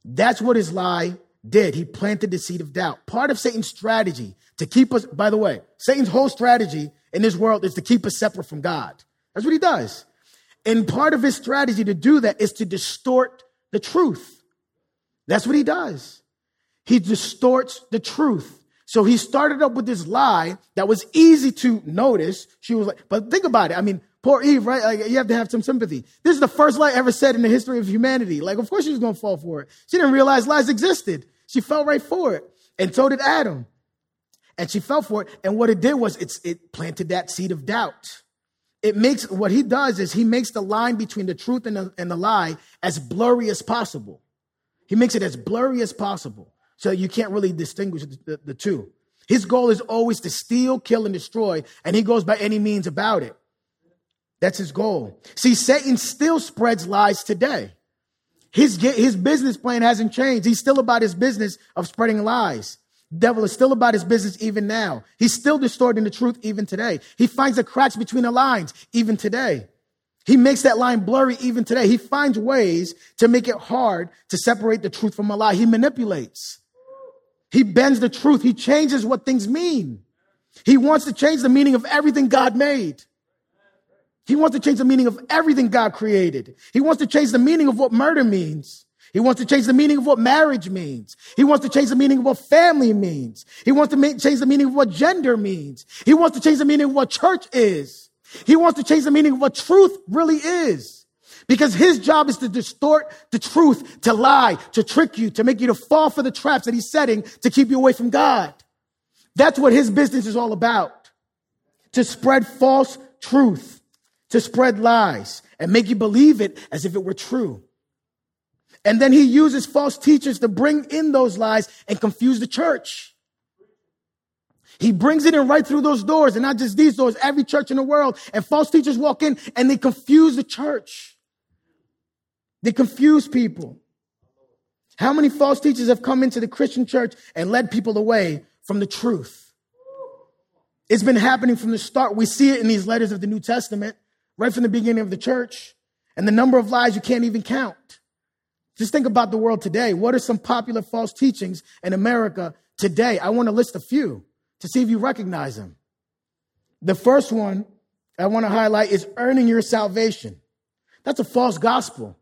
That's 0.07 0.39
what 0.41 0.55
his 0.55 0.71
lie 0.71 1.17
did. 1.47 1.73
He 1.73 1.83
planted 1.83 2.29
the 2.29 2.37
seed 2.37 2.61
of 2.61 2.71
doubt. 2.71 3.05
Part 3.07 3.31
of 3.31 3.39
Satan's 3.39 3.67
strategy 3.67 4.35
to 4.57 4.67
keep 4.67 4.93
us, 4.93 5.05
by 5.05 5.31
the 5.31 5.37
way, 5.37 5.61
Satan's 5.77 6.09
whole 6.09 6.29
strategy 6.29 6.91
in 7.11 7.23
this 7.23 7.35
world 7.35 7.65
is 7.65 7.73
to 7.73 7.81
keep 7.81 8.05
us 8.05 8.17
separate 8.17 8.45
from 8.45 8.61
God. 8.61 9.03
That's 9.33 9.45
what 9.45 9.53
he 9.53 9.59
does. 9.59 10.05
And 10.65 10.87
part 10.87 11.13
of 11.13 11.23
his 11.23 11.35
strategy 11.35 11.83
to 11.83 11.93
do 11.93 12.19
that 12.21 12.39
is 12.39 12.53
to 12.53 12.65
distort 12.65 13.43
the 13.71 13.79
truth. 13.79 14.41
That's 15.27 15.47
what 15.47 15.55
he 15.55 15.63
does. 15.63 16.21
He 16.85 16.99
distorts 16.99 17.81
the 17.91 17.99
truth. 17.99 18.63
So 18.85 19.03
he 19.03 19.17
started 19.17 19.63
up 19.63 19.73
with 19.73 19.87
this 19.87 20.05
lie 20.05 20.57
that 20.75 20.87
was 20.87 21.05
easy 21.13 21.51
to 21.51 21.81
notice. 21.85 22.45
She 22.61 22.75
was 22.75 22.85
like, 22.87 23.03
but 23.09 23.31
think 23.31 23.43
about 23.43 23.71
it. 23.71 23.77
I 23.77 23.81
mean, 23.81 24.01
poor 24.25 24.41
Eve, 24.41 24.65
right? 24.65 24.81
Like, 24.81 25.07
you 25.07 25.17
have 25.17 25.27
to 25.27 25.35
have 25.35 25.51
some 25.51 25.61
sympathy. 25.61 26.03
This 26.23 26.33
is 26.33 26.39
the 26.39 26.47
first 26.47 26.79
lie 26.79 26.91
ever 26.91 27.11
said 27.11 27.35
in 27.35 27.43
the 27.43 27.47
history 27.47 27.77
of 27.77 27.87
humanity. 27.87 28.41
Like, 28.41 28.57
of 28.57 28.67
course 28.67 28.85
she 28.85 28.89
was 28.89 28.99
to 28.99 29.13
fall 29.13 29.37
for 29.37 29.61
it. 29.61 29.69
She 29.85 29.97
didn't 29.97 30.13
realize 30.13 30.47
lies 30.47 30.67
existed. 30.67 31.27
She 31.45 31.61
fell 31.61 31.85
right 31.85 32.01
for 32.01 32.33
it. 32.33 32.43
And 32.79 32.93
so 32.95 33.07
did 33.07 33.21
Adam. 33.21 33.67
And 34.57 34.71
she 34.71 34.79
fell 34.79 35.03
for 35.03 35.21
it. 35.21 35.27
And 35.43 35.59
what 35.59 35.69
it 35.69 35.79
did 35.79 35.93
was 35.93 36.17
it's, 36.17 36.39
it 36.43 36.71
planted 36.71 37.09
that 37.09 37.29
seed 37.29 37.51
of 37.51 37.67
doubt. 37.67 38.23
It 38.81 38.95
makes, 38.95 39.29
what 39.29 39.51
he 39.51 39.61
does 39.61 39.99
is 39.99 40.11
he 40.11 40.23
makes 40.23 40.49
the 40.49 40.61
line 40.61 40.95
between 40.95 41.27
the 41.27 41.35
truth 41.35 41.67
and 41.67 41.77
the, 41.77 41.93
and 41.95 42.09
the 42.09 42.15
lie 42.15 42.57
as 42.81 42.97
blurry 42.97 43.51
as 43.51 43.61
possible. 43.61 44.23
He 44.87 44.95
makes 44.95 45.13
it 45.13 45.21
as 45.21 45.35
blurry 45.35 45.83
as 45.83 45.93
possible. 45.93 46.51
So 46.77 46.89
you 46.89 47.09
can't 47.09 47.29
really 47.29 47.53
distinguish 47.53 48.01
the, 48.01 48.17
the, 48.25 48.39
the 48.43 48.53
two. 48.55 48.91
His 49.27 49.45
goal 49.45 49.69
is 49.69 49.81
always 49.81 50.19
to 50.21 50.31
steal, 50.31 50.79
kill, 50.79 51.05
and 51.05 51.13
destroy, 51.13 51.63
and 51.83 51.95
he 51.95 52.01
goes 52.01 52.23
by 52.23 52.37
any 52.37 52.57
means 52.57 52.87
about 52.87 53.21
it. 53.21 53.35
That's 54.45 54.59
his 54.59 54.71
goal. 54.71 55.19
See, 55.33 55.55
Satan 55.55 55.97
still 55.97 56.39
spreads 56.39 56.85
lies 56.85 57.23
today. 57.23 57.71
His, 58.51 58.79
his 58.79 59.15
business 59.15 59.57
plan 59.57 59.81
hasn't 59.81 60.13
changed. 60.13 60.45
He's 60.45 60.59
still 60.59 60.77
about 60.77 61.01
his 61.01 61.15
business 61.15 61.57
of 61.75 61.87
spreading 61.87 62.23
lies. 62.23 62.77
Devil 63.17 63.43
is 63.43 63.51
still 63.51 63.71
about 63.71 63.95
his 63.95 64.03
business 64.03 64.39
even 64.43 64.67
now. 64.67 65.03
He's 65.17 65.33
still 65.33 65.57
distorting 65.57 66.03
the 66.03 66.11
truth 66.11 66.37
even 66.43 66.67
today. 66.67 66.99
He 67.17 67.25
finds 67.25 67.55
the 67.55 67.63
cracks 67.63 67.95
between 67.95 68.21
the 68.21 68.29
lines 68.29 68.71
even 68.93 69.17
today. 69.17 69.65
He 70.27 70.37
makes 70.37 70.61
that 70.61 70.77
line 70.77 70.99
blurry 70.99 71.37
even 71.41 71.63
today. 71.63 71.87
He 71.87 71.97
finds 71.97 72.37
ways 72.37 72.93
to 73.17 73.27
make 73.27 73.47
it 73.47 73.55
hard 73.55 74.09
to 74.29 74.37
separate 74.37 74.83
the 74.83 74.91
truth 74.91 75.15
from 75.15 75.31
a 75.31 75.35
lie. 75.35 75.55
He 75.55 75.65
manipulates. 75.65 76.59
He 77.49 77.63
bends 77.63 77.99
the 77.99 78.09
truth. 78.09 78.43
He 78.43 78.53
changes 78.53 79.07
what 79.07 79.25
things 79.25 79.47
mean. 79.47 80.03
He 80.65 80.77
wants 80.77 81.05
to 81.05 81.13
change 81.13 81.41
the 81.41 81.49
meaning 81.49 81.73
of 81.73 81.83
everything 81.85 82.27
God 82.27 82.55
made. 82.55 83.01
He 84.25 84.35
wants 84.35 84.55
to 84.55 84.59
change 84.59 84.79
the 84.79 84.85
meaning 84.85 85.07
of 85.07 85.19
everything 85.29 85.69
God 85.69 85.93
created. 85.93 86.55
He 86.73 86.81
wants 86.81 87.01
to 87.01 87.07
change 87.07 87.31
the 87.31 87.39
meaning 87.39 87.67
of 87.67 87.77
what 87.77 87.91
murder 87.91 88.23
means. 88.23 88.85
He 89.13 89.19
wants 89.19 89.39
to 89.39 89.45
change 89.45 89.65
the 89.65 89.73
meaning 89.73 89.99
of 89.99 90.05
what 90.05 90.19
marriage 90.19 90.69
means. 90.69 91.15
He 91.37 91.43
wants 91.43 91.65
to 91.65 91.71
change 91.71 91.89
the 91.89 91.95
meaning 91.95 92.17
of 92.17 92.25
what 92.25 92.37
family 92.37 92.91
means. 92.91 93.45
He 93.63 93.71
wants 93.71 93.91
to 93.91 93.97
make, 93.97 94.19
change 94.19 94.39
the 94.39 94.45
meaning 94.45 94.67
of 94.67 94.73
what 94.73 94.89
gender 94.89 95.37
means. 95.37 95.85
He 96.05 96.13
wants 96.13 96.37
to 96.37 96.43
change 96.43 96.57
the 96.57 96.65
meaning 96.65 96.87
of 96.87 96.93
what 96.93 97.11
church 97.11 97.47
is. 97.53 98.09
He 98.45 98.55
wants 98.55 98.77
to 98.77 98.83
change 98.83 99.05
the 99.05 99.11
meaning 99.11 99.33
of 99.33 99.39
what 99.39 99.55
truth 99.55 99.97
really 100.09 100.35
is. 100.37 101.05
Because 101.47 101.73
his 101.73 101.99
job 101.99 102.27
is 102.27 102.39
to 102.39 102.49
distort 102.49 103.13
the 103.31 103.39
truth, 103.39 104.01
to 104.01 104.13
lie, 104.13 104.57
to 104.73 104.83
trick 104.83 105.17
you, 105.17 105.29
to 105.29 105.43
make 105.43 105.61
you 105.61 105.67
to 105.67 105.75
fall 105.75 106.09
for 106.09 106.23
the 106.23 106.31
traps 106.31 106.65
that 106.65 106.73
he's 106.73 106.89
setting 106.89 107.23
to 107.41 107.49
keep 107.49 107.69
you 107.69 107.77
away 107.77 107.93
from 107.93 108.09
God. 108.09 108.53
That's 109.35 109.59
what 109.59 109.73
his 109.73 109.89
business 109.89 110.25
is 110.25 110.35
all 110.35 110.53
about. 110.53 111.11
To 111.93 112.03
spread 112.03 112.45
false 112.45 112.97
truth, 113.21 113.74
to 114.35 114.41
spread 114.41 114.79
lies 114.79 115.41
and 115.59 115.71
make 115.71 115.87
you 115.87 115.95
believe 115.95 116.41
it 116.41 116.59
as 116.69 116.83
if 116.83 116.93
it 116.93 117.05
were 117.05 117.13
true. 117.13 117.63
And 118.83 119.01
then 119.01 119.13
he 119.13 119.23
uses 119.23 119.65
false 119.65 119.97
teachers 119.97 120.39
to 120.39 120.49
bring 120.49 120.83
in 120.91 121.13
those 121.13 121.37
lies 121.37 121.69
and 121.87 122.01
confuse 122.01 122.41
the 122.41 122.47
church. 122.47 123.15
He 124.77 124.91
brings 124.91 125.23
it 125.23 125.33
in 125.33 125.47
right 125.47 125.65
through 125.65 125.83
those 125.83 126.03
doors 126.03 126.35
and 126.35 126.43
not 126.43 126.57
just 126.57 126.75
these 126.75 126.97
doors, 126.97 127.15
every 127.23 127.45
church 127.45 127.71
in 127.71 127.77
the 127.77 127.83
world. 127.83 128.19
And 128.33 128.45
false 128.45 128.69
teachers 128.69 128.97
walk 128.97 129.23
in 129.23 129.37
and 129.55 129.69
they 129.69 129.77
confuse 129.77 130.35
the 130.35 130.43
church. 130.43 131.17
They 132.61 132.73
confuse 132.73 133.29
people. 133.29 133.79
How 134.97 135.13
many 135.13 135.29
false 135.29 135.61
teachers 135.61 135.87
have 135.87 136.01
come 136.01 136.23
into 136.23 136.41
the 136.41 136.47
Christian 136.49 136.85
church 136.85 137.15
and 137.35 137.51
led 137.51 137.71
people 137.71 137.97
away 137.97 138.43
from 138.63 138.81
the 138.81 138.85
truth? 138.85 139.53
It's 140.89 141.03
been 141.03 141.15
happening 141.15 141.55
from 141.55 141.71
the 141.71 141.77
start. 141.77 142.17
We 142.17 142.25
see 142.25 142.49
it 142.49 142.59
in 142.59 142.67
these 142.67 142.85
letters 142.85 143.13
of 143.13 143.21
the 143.21 143.27
New 143.27 143.39
Testament, 143.39 143.95
right 144.37 144.53
from 144.53 144.63
the 144.63 144.69
beginning 144.69 145.01
of 145.01 145.09
the 145.09 145.17
church. 145.17 145.75
And 146.17 146.27
the 146.27 146.31
number 146.31 146.57
of 146.57 146.69
lies 146.69 146.95
you 146.95 147.01
can't 147.01 147.25
even 147.25 147.41
count. 147.41 147.99
Just 148.77 148.91
think 148.91 149.05
about 149.05 149.31
the 149.31 149.37
world 149.37 149.61
today. 149.61 149.93
What 149.93 150.15
are 150.15 150.19
some 150.19 150.37
popular 150.37 150.81
false 150.81 151.13
teachings 151.13 151.63
in 151.83 151.93
America 151.93 152.53
today? 152.77 153.19
I 153.19 153.29
want 153.29 153.47
to 153.47 153.51
list 153.51 153.75
a 153.75 153.79
few 153.79 154.23
to 154.59 154.67
see 154.67 154.81
if 154.81 154.89
you 154.89 154.97
recognize 154.97 155.55
them. 155.55 155.75
The 156.81 156.95
first 156.95 157.31
one 157.31 157.65
I 158.17 158.27
want 158.27 158.45
to 158.45 158.49
highlight 158.49 158.91
is 158.91 159.07
earning 159.17 159.47
your 159.47 159.61
salvation. 159.61 160.41
That's 161.03 161.19
a 161.19 161.25
false 161.25 161.57
gospel. 161.57 162.17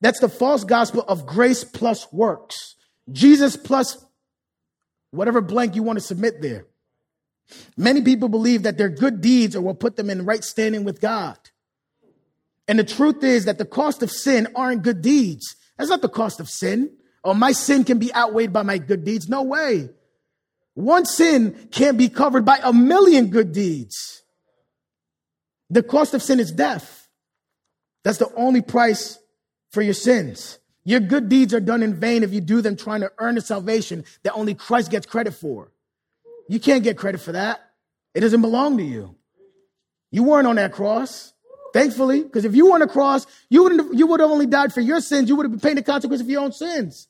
That's 0.00 0.20
the 0.20 0.28
false 0.28 0.64
gospel 0.64 1.04
of 1.06 1.26
grace 1.26 1.64
plus 1.64 2.12
works. 2.12 2.76
Jesus 3.10 3.56
plus 3.56 4.04
whatever 5.10 5.40
blank 5.40 5.74
you 5.74 5.82
want 5.82 5.98
to 5.98 6.04
submit 6.04 6.40
there. 6.40 6.66
Many 7.76 8.02
people 8.02 8.28
believe 8.28 8.62
that 8.64 8.78
their 8.78 8.88
good 8.88 9.20
deeds 9.20 9.56
are 9.56 9.60
what 9.60 9.80
put 9.80 9.96
them 9.96 10.10
in 10.10 10.24
right 10.24 10.44
standing 10.44 10.84
with 10.84 11.00
God. 11.00 11.38
And 12.68 12.78
the 12.78 12.84
truth 12.84 13.24
is 13.24 13.46
that 13.46 13.58
the 13.58 13.64
cost 13.64 14.02
of 14.02 14.10
sin 14.10 14.48
aren't 14.54 14.82
good 14.82 15.02
deeds. 15.02 15.56
That's 15.76 15.90
not 15.90 16.02
the 16.02 16.08
cost 16.08 16.40
of 16.40 16.48
sin. 16.48 16.90
Oh, 17.24 17.34
my 17.34 17.52
sin 17.52 17.84
can 17.84 17.98
be 17.98 18.14
outweighed 18.14 18.52
by 18.52 18.62
my 18.62 18.78
good 18.78 19.04
deeds. 19.04 19.28
No 19.28 19.42
way. 19.42 19.90
One 20.74 21.04
sin 21.04 21.68
can't 21.70 21.98
be 21.98 22.08
covered 22.08 22.44
by 22.44 22.60
a 22.62 22.72
million 22.72 23.28
good 23.28 23.52
deeds. 23.52 24.22
The 25.68 25.82
cost 25.82 26.14
of 26.14 26.22
sin 26.22 26.40
is 26.40 26.52
death. 26.52 27.08
That's 28.02 28.18
the 28.18 28.32
only 28.34 28.62
price 28.62 29.18
for 29.70 29.82
your 29.82 29.94
sins. 29.94 30.58
Your 30.84 31.00
good 31.00 31.28
deeds 31.28 31.52
are 31.52 31.60
done 31.60 31.82
in 31.82 31.94
vain 31.94 32.22
if 32.22 32.32
you 32.32 32.40
do 32.40 32.62
them 32.62 32.76
trying 32.76 33.02
to 33.02 33.12
earn 33.18 33.36
a 33.36 33.40
salvation 33.40 34.04
that 34.22 34.32
only 34.32 34.54
Christ 34.54 34.90
gets 34.90 35.06
credit 35.06 35.32
for. 35.32 35.70
You 36.50 36.58
can't 36.58 36.82
get 36.82 36.98
credit 36.98 37.20
for 37.20 37.30
that. 37.30 37.60
It 38.12 38.22
doesn't 38.22 38.40
belong 38.40 38.76
to 38.78 38.82
you. 38.82 39.14
You 40.10 40.24
weren't 40.24 40.48
on 40.48 40.56
that 40.56 40.72
cross. 40.72 41.32
Thankfully, 41.72 42.24
because 42.24 42.44
if 42.44 42.56
you 42.56 42.66
were 42.66 42.74
on 42.74 42.82
a 42.82 42.88
cross, 42.88 43.24
you 43.48 43.62
wouldn't 43.62 43.96
you 43.96 44.08
would 44.08 44.18
have 44.18 44.32
only 44.32 44.46
died 44.46 44.74
for 44.74 44.80
your 44.80 45.00
sins. 45.00 45.28
You 45.28 45.36
would 45.36 45.44
have 45.44 45.52
been 45.52 45.60
paying 45.60 45.76
the 45.76 45.82
consequence 45.84 46.20
of 46.20 46.28
your 46.28 46.42
own 46.42 46.50
sins. 46.50 47.06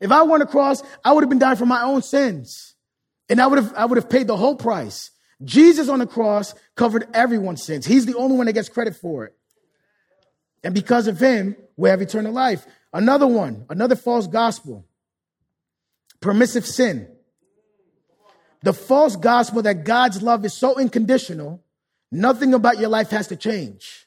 If 0.00 0.12
I 0.12 0.22
were 0.22 0.34
on 0.34 0.42
a 0.42 0.46
cross, 0.46 0.82
I 1.02 1.12
would 1.12 1.22
have 1.22 1.30
been 1.30 1.38
dying 1.38 1.56
for 1.56 1.64
my 1.64 1.82
own 1.82 2.02
sins. 2.02 2.74
And 3.30 3.40
I 3.40 3.46
would 3.46 3.56
have, 3.56 3.72
I 3.74 3.86
would 3.86 3.96
have 3.96 4.10
paid 4.10 4.26
the 4.26 4.36
whole 4.36 4.54
price. 4.54 5.12
Jesus 5.42 5.88
on 5.88 6.00
the 6.00 6.06
cross 6.06 6.54
covered 6.74 7.08
everyone's 7.14 7.62
sins. 7.62 7.86
He's 7.86 8.04
the 8.04 8.18
only 8.18 8.36
one 8.36 8.44
that 8.44 8.52
gets 8.52 8.68
credit 8.68 8.96
for 8.96 9.24
it. 9.24 9.34
And 10.62 10.74
because 10.74 11.06
of 11.06 11.18
him, 11.18 11.56
we 11.78 11.88
have 11.88 12.02
eternal 12.02 12.32
life. 12.32 12.66
Another 12.92 13.26
one, 13.26 13.64
another 13.70 13.96
false 13.96 14.26
gospel. 14.26 14.84
Permissive 16.20 16.66
sin. 16.66 17.13
The 18.64 18.72
false 18.72 19.14
gospel 19.14 19.60
that 19.62 19.84
God's 19.84 20.22
love 20.22 20.42
is 20.46 20.54
so 20.54 20.78
unconditional, 20.78 21.62
nothing 22.10 22.54
about 22.54 22.78
your 22.78 22.88
life 22.88 23.10
has 23.10 23.28
to 23.28 23.36
change. 23.36 24.06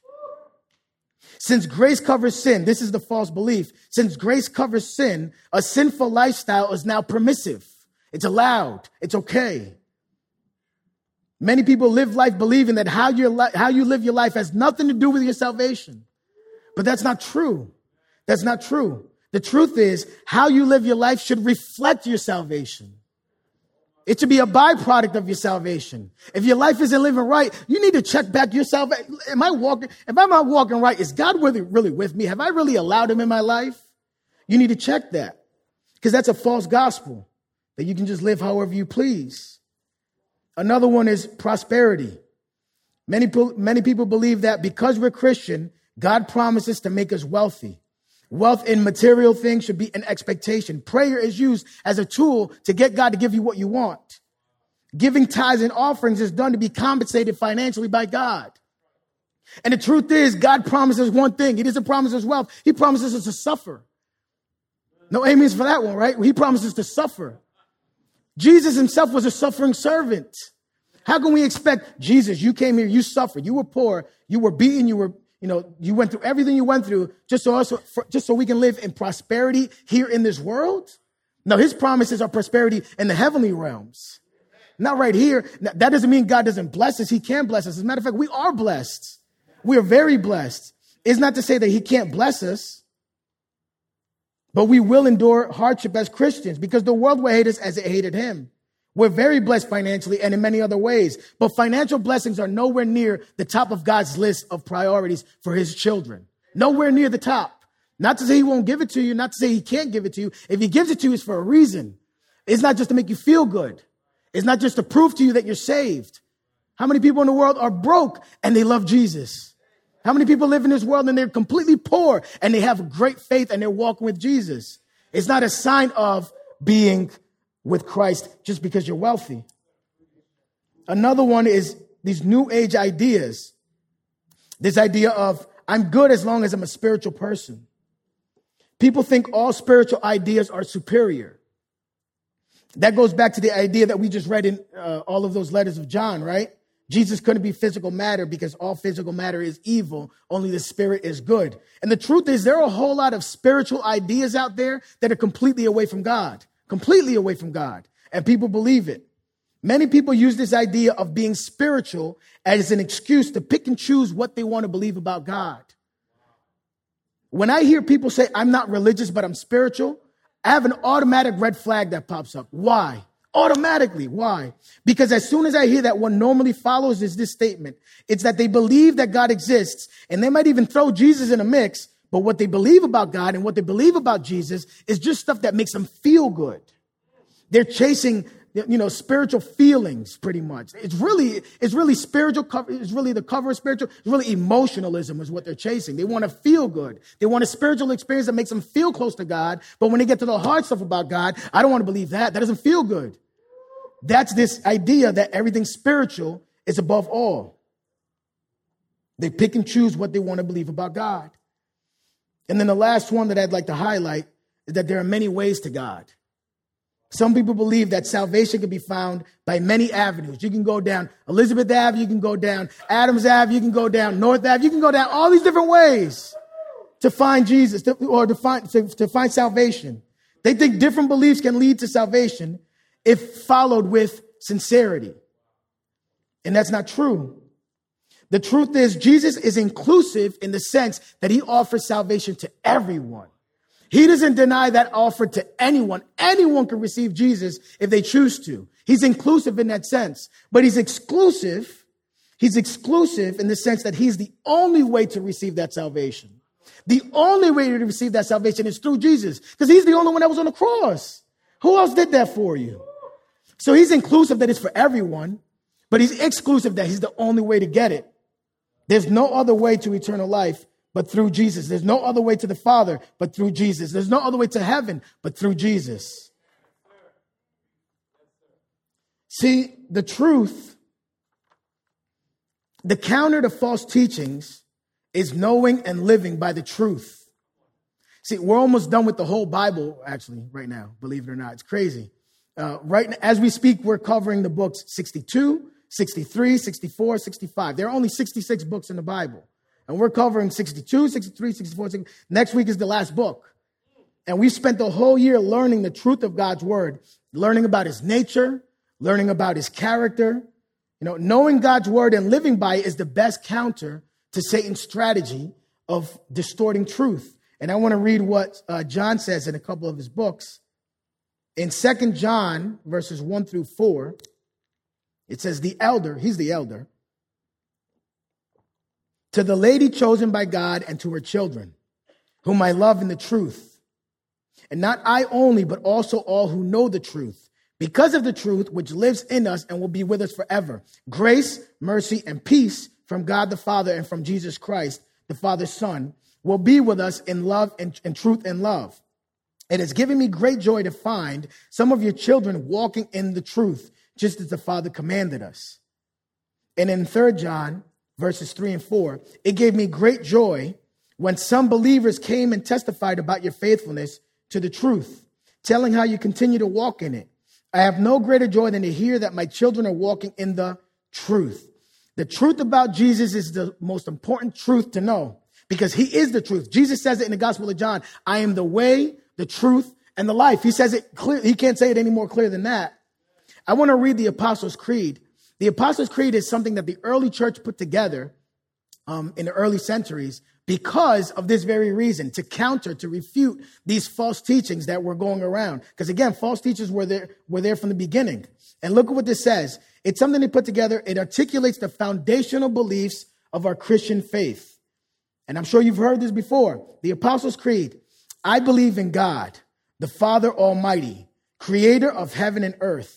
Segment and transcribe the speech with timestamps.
[1.38, 3.72] Since grace covers sin, this is the false belief.
[3.92, 7.68] Since grace covers sin, a sinful lifestyle is now permissive.
[8.12, 8.90] It's allowed.
[9.00, 9.76] It's okay.
[11.40, 14.88] Many people live life believing that how, li- how you live your life has nothing
[14.88, 16.06] to do with your salvation.
[16.76, 17.72] But that's not true.
[18.26, 19.08] That's not true.
[19.34, 22.97] The truth is, how you live your life should reflect your salvation.
[24.08, 26.12] It should be a byproduct of your salvation.
[26.34, 29.20] If your life isn't living right, you need to check back your salvation.
[29.30, 29.90] Am I walking?
[30.08, 32.24] If I'm not walking right, is God really, really with me?
[32.24, 33.78] Have I really allowed him in my life?
[34.48, 35.44] You need to check that
[35.96, 37.28] because that's a false gospel
[37.76, 39.60] that you can just live however you please.
[40.56, 42.18] Another one is prosperity.
[43.10, 47.82] Many, many people believe that because we're Christian, God promises to make us wealthy.
[48.30, 50.82] Wealth in material things should be an expectation.
[50.82, 54.20] Prayer is used as a tool to get God to give you what you want.
[54.96, 58.52] Giving tithes and offerings is done to be compensated financially by God.
[59.64, 61.58] And the truth is, God promises one thing.
[61.58, 62.52] He doesn't promise us wealth.
[62.66, 63.86] He promises us to suffer.
[65.10, 66.22] No amens for that one, right?
[66.22, 67.40] He promises to suffer.
[68.38, 70.36] Jesus himself was a suffering servant.
[71.06, 74.52] How can we expect Jesus, you came here, you suffered, you were poor, you were
[74.52, 78.06] beaten, you were, you know, you went through everything you went through just so for,
[78.10, 80.98] just so we can live in prosperity here in this world?
[81.46, 84.20] No, his promises are prosperity in the heavenly realms.
[84.80, 85.50] Not right here.
[85.62, 87.10] That doesn't mean God doesn't bless us.
[87.10, 87.78] He can bless us.
[87.78, 89.20] As a matter of fact, we are blessed.
[89.64, 90.74] We are very blessed.
[91.06, 92.84] It's not to say that he can't bless us.
[94.54, 97.86] But we will endure hardship as Christians because the world will hate us as it
[97.86, 98.52] hated him.
[98.98, 103.24] We're very blessed financially and in many other ways, but financial blessings are nowhere near
[103.38, 106.26] the top of God's list of priorities for his children.
[106.56, 107.64] Nowhere near the top.
[108.00, 110.08] Not to say he won't give it to you, not to say he can't give
[110.08, 110.32] it to you.
[110.50, 112.00] If he gives it to you, it's for a reason.
[112.48, 113.84] It's not just to make you feel good.
[114.34, 116.20] It's not just to prove to you that you're saved.
[116.78, 119.54] How many people in the world are broke and they love Jesus?
[120.06, 123.20] How many people live in this world and they're completely poor and they have great
[123.20, 124.80] faith and they're walking with Jesus?
[125.14, 126.34] It's not a sign of
[126.64, 127.12] being
[127.68, 129.44] with Christ just because you're wealthy.
[130.88, 133.54] Another one is these new age ideas.
[134.60, 137.68] This idea of I'm good as long as I'm a spiritual person.
[138.80, 141.40] People think all spiritual ideas are superior.
[142.78, 145.52] That goes back to the idea that we just read in uh, all of those
[145.52, 146.52] letters of John, right?
[146.90, 150.12] Jesus couldn't be physical matter because all physical matter is evil.
[150.30, 151.60] Only the spirit is good.
[151.82, 155.12] And the truth is there are a whole lot of spiritual ideas out there that
[155.12, 157.88] are completely away from God, completely away from God.
[158.12, 159.06] And people believe it.
[159.64, 164.14] Many people use this idea of being spiritual as an excuse to pick and choose
[164.14, 165.64] what they want to believe about God.
[167.30, 170.00] When I hear people say, I'm not religious, but I'm spiritual,
[170.44, 172.48] I have an automatic red flag that pops up.
[172.52, 173.04] Why?
[173.34, 174.08] Automatically.
[174.08, 174.54] Why?
[174.86, 177.78] Because as soon as I hear that, what normally follows is this statement.
[178.08, 181.44] It's that they believe that God exists and they might even throw Jesus in a
[181.44, 185.22] mix, but what they believe about God and what they believe about Jesus is just
[185.22, 186.64] stuff that makes them feel good.
[187.52, 188.26] They're chasing,
[188.56, 190.72] you know, spiritual feelings pretty much.
[190.82, 192.72] It's really, it's really spiritual cover.
[192.72, 193.90] It's really the cover of spiritual.
[194.00, 195.96] It's really emotionalism is what they're chasing.
[195.96, 197.02] They want to feel good.
[197.20, 199.62] They want a spiritual experience that makes them feel close to God.
[199.78, 202.10] But when they get to the hard stuff about God, I don't want to believe
[202.10, 202.34] that.
[202.34, 203.16] That doesn't feel good.
[204.02, 207.60] That's this idea that everything spiritual is above all.
[209.20, 211.30] They pick and choose what they want to believe about God.
[212.50, 214.26] And then the last one that I'd like to highlight
[214.68, 216.12] is that there are many ways to God.
[217.10, 220.44] Some people believe that salvation can be found by many avenues.
[220.44, 223.88] You can go down Elizabeth Ave, you can go down Adams Ave, you can go
[223.88, 226.36] down North Ave, you can go down all these different ways
[227.00, 230.02] to find Jesus to, or to find, to, to find salvation.
[230.44, 232.60] They think different beliefs can lead to salvation,
[233.06, 235.14] if followed with sincerity.
[236.44, 237.42] And that's not true.
[238.30, 243.28] The truth is, Jesus is inclusive in the sense that he offers salvation to everyone.
[243.90, 246.04] He doesn't deny that offer to anyone.
[246.18, 248.68] Anyone can receive Jesus if they choose to.
[248.86, 251.86] He's inclusive in that sense, but he's exclusive.
[252.38, 256.42] He's exclusive in the sense that he's the only way to receive that salvation.
[256.86, 260.22] The only way to receive that salvation is through Jesus because he's the only one
[260.22, 261.24] that was on the cross.
[261.62, 262.82] Who else did that for you?
[263.58, 265.40] So he's inclusive that it's for everyone,
[265.90, 268.10] but he's exclusive that he's the only way to get it.
[268.88, 271.68] There's no other way to eternal life but through Jesus.
[271.68, 273.92] There's no other way to the Father but through Jesus.
[273.92, 276.32] There's no other way to heaven but through Jesus.
[279.28, 280.76] See, the truth,
[282.84, 284.64] the counter to false teachings
[285.14, 287.30] is knowing and living by the truth.
[288.24, 291.54] See, we're almost done with the whole Bible, actually, right now, believe it or not.
[291.54, 292.12] It's crazy.
[292.58, 297.78] Uh, right as we speak, we're covering the books 62, 63, 64, 65.
[297.78, 299.48] There are only 66 books in the Bible.
[299.88, 301.90] And we're covering 62, 63, 64.
[301.90, 302.14] 65.
[302.30, 303.46] Next week is the last book.
[304.26, 307.00] And we spent the whole year learning the truth of God's word,
[307.32, 308.64] learning about his nature,
[309.00, 310.44] learning about his character.
[311.00, 314.82] You know, knowing God's word and living by it is the best counter to Satan's
[314.82, 315.54] strategy
[315.88, 317.38] of distorting truth.
[317.60, 320.60] And I want to read what uh, John says in a couple of his books.
[321.56, 324.16] In Second John, verses 1 through 4,
[325.28, 326.88] it says, The elder, he's the elder,
[329.34, 331.76] to the lady chosen by God and to her children,
[332.44, 333.80] whom I love in the truth.
[334.72, 338.70] And not I only, but also all who know the truth, because of the truth
[338.72, 340.84] which lives in us and will be with us forever.
[341.10, 346.14] Grace, mercy, and peace from God the Father and from Jesus Christ, the Father's Son,
[346.44, 349.00] will be with us in love and, in truth and love.
[349.70, 353.42] It has given me great joy to find some of your children walking in the
[353.42, 355.80] truth, just as the Father commanded us.
[356.78, 357.84] And in 3 John,
[358.18, 360.76] verses 3 and 4, it gave me great joy
[361.18, 365.26] when some believers came and testified about your faithfulness, to the truth,
[365.64, 367.30] telling how you continue to walk in it.
[367.74, 370.78] I have no greater joy than to hear that my children are walking in the
[371.12, 371.70] truth.
[372.16, 376.42] The truth about Jesus is the most important truth to know because he is the
[376.42, 376.72] truth.
[376.72, 380.28] Jesus says it in the Gospel of John I am the way, the truth, and
[380.28, 380.64] the life.
[380.64, 381.42] He says it clear.
[381.42, 382.97] He can't say it any more clear than that.
[383.68, 385.20] I want to read the Apostles' Creed.
[385.60, 388.34] The Apostles' Creed is something that the early church put together
[389.08, 394.08] um, in the early centuries because of this very reason to counter, to refute these
[394.08, 395.82] false teachings that were going around.
[395.90, 398.46] Because again, false teachers were there, were there from the beginning.
[398.84, 399.80] And look at what this says.
[400.04, 401.02] It's something they put together.
[401.06, 404.78] It articulates the foundational beliefs of our Christian faith.
[405.48, 406.86] And I'm sure you've heard this before.
[407.02, 408.02] The Apostles' Creed.
[408.44, 409.58] I believe in God,
[410.00, 411.28] the Father Almighty,
[411.60, 413.17] creator of heaven and earth.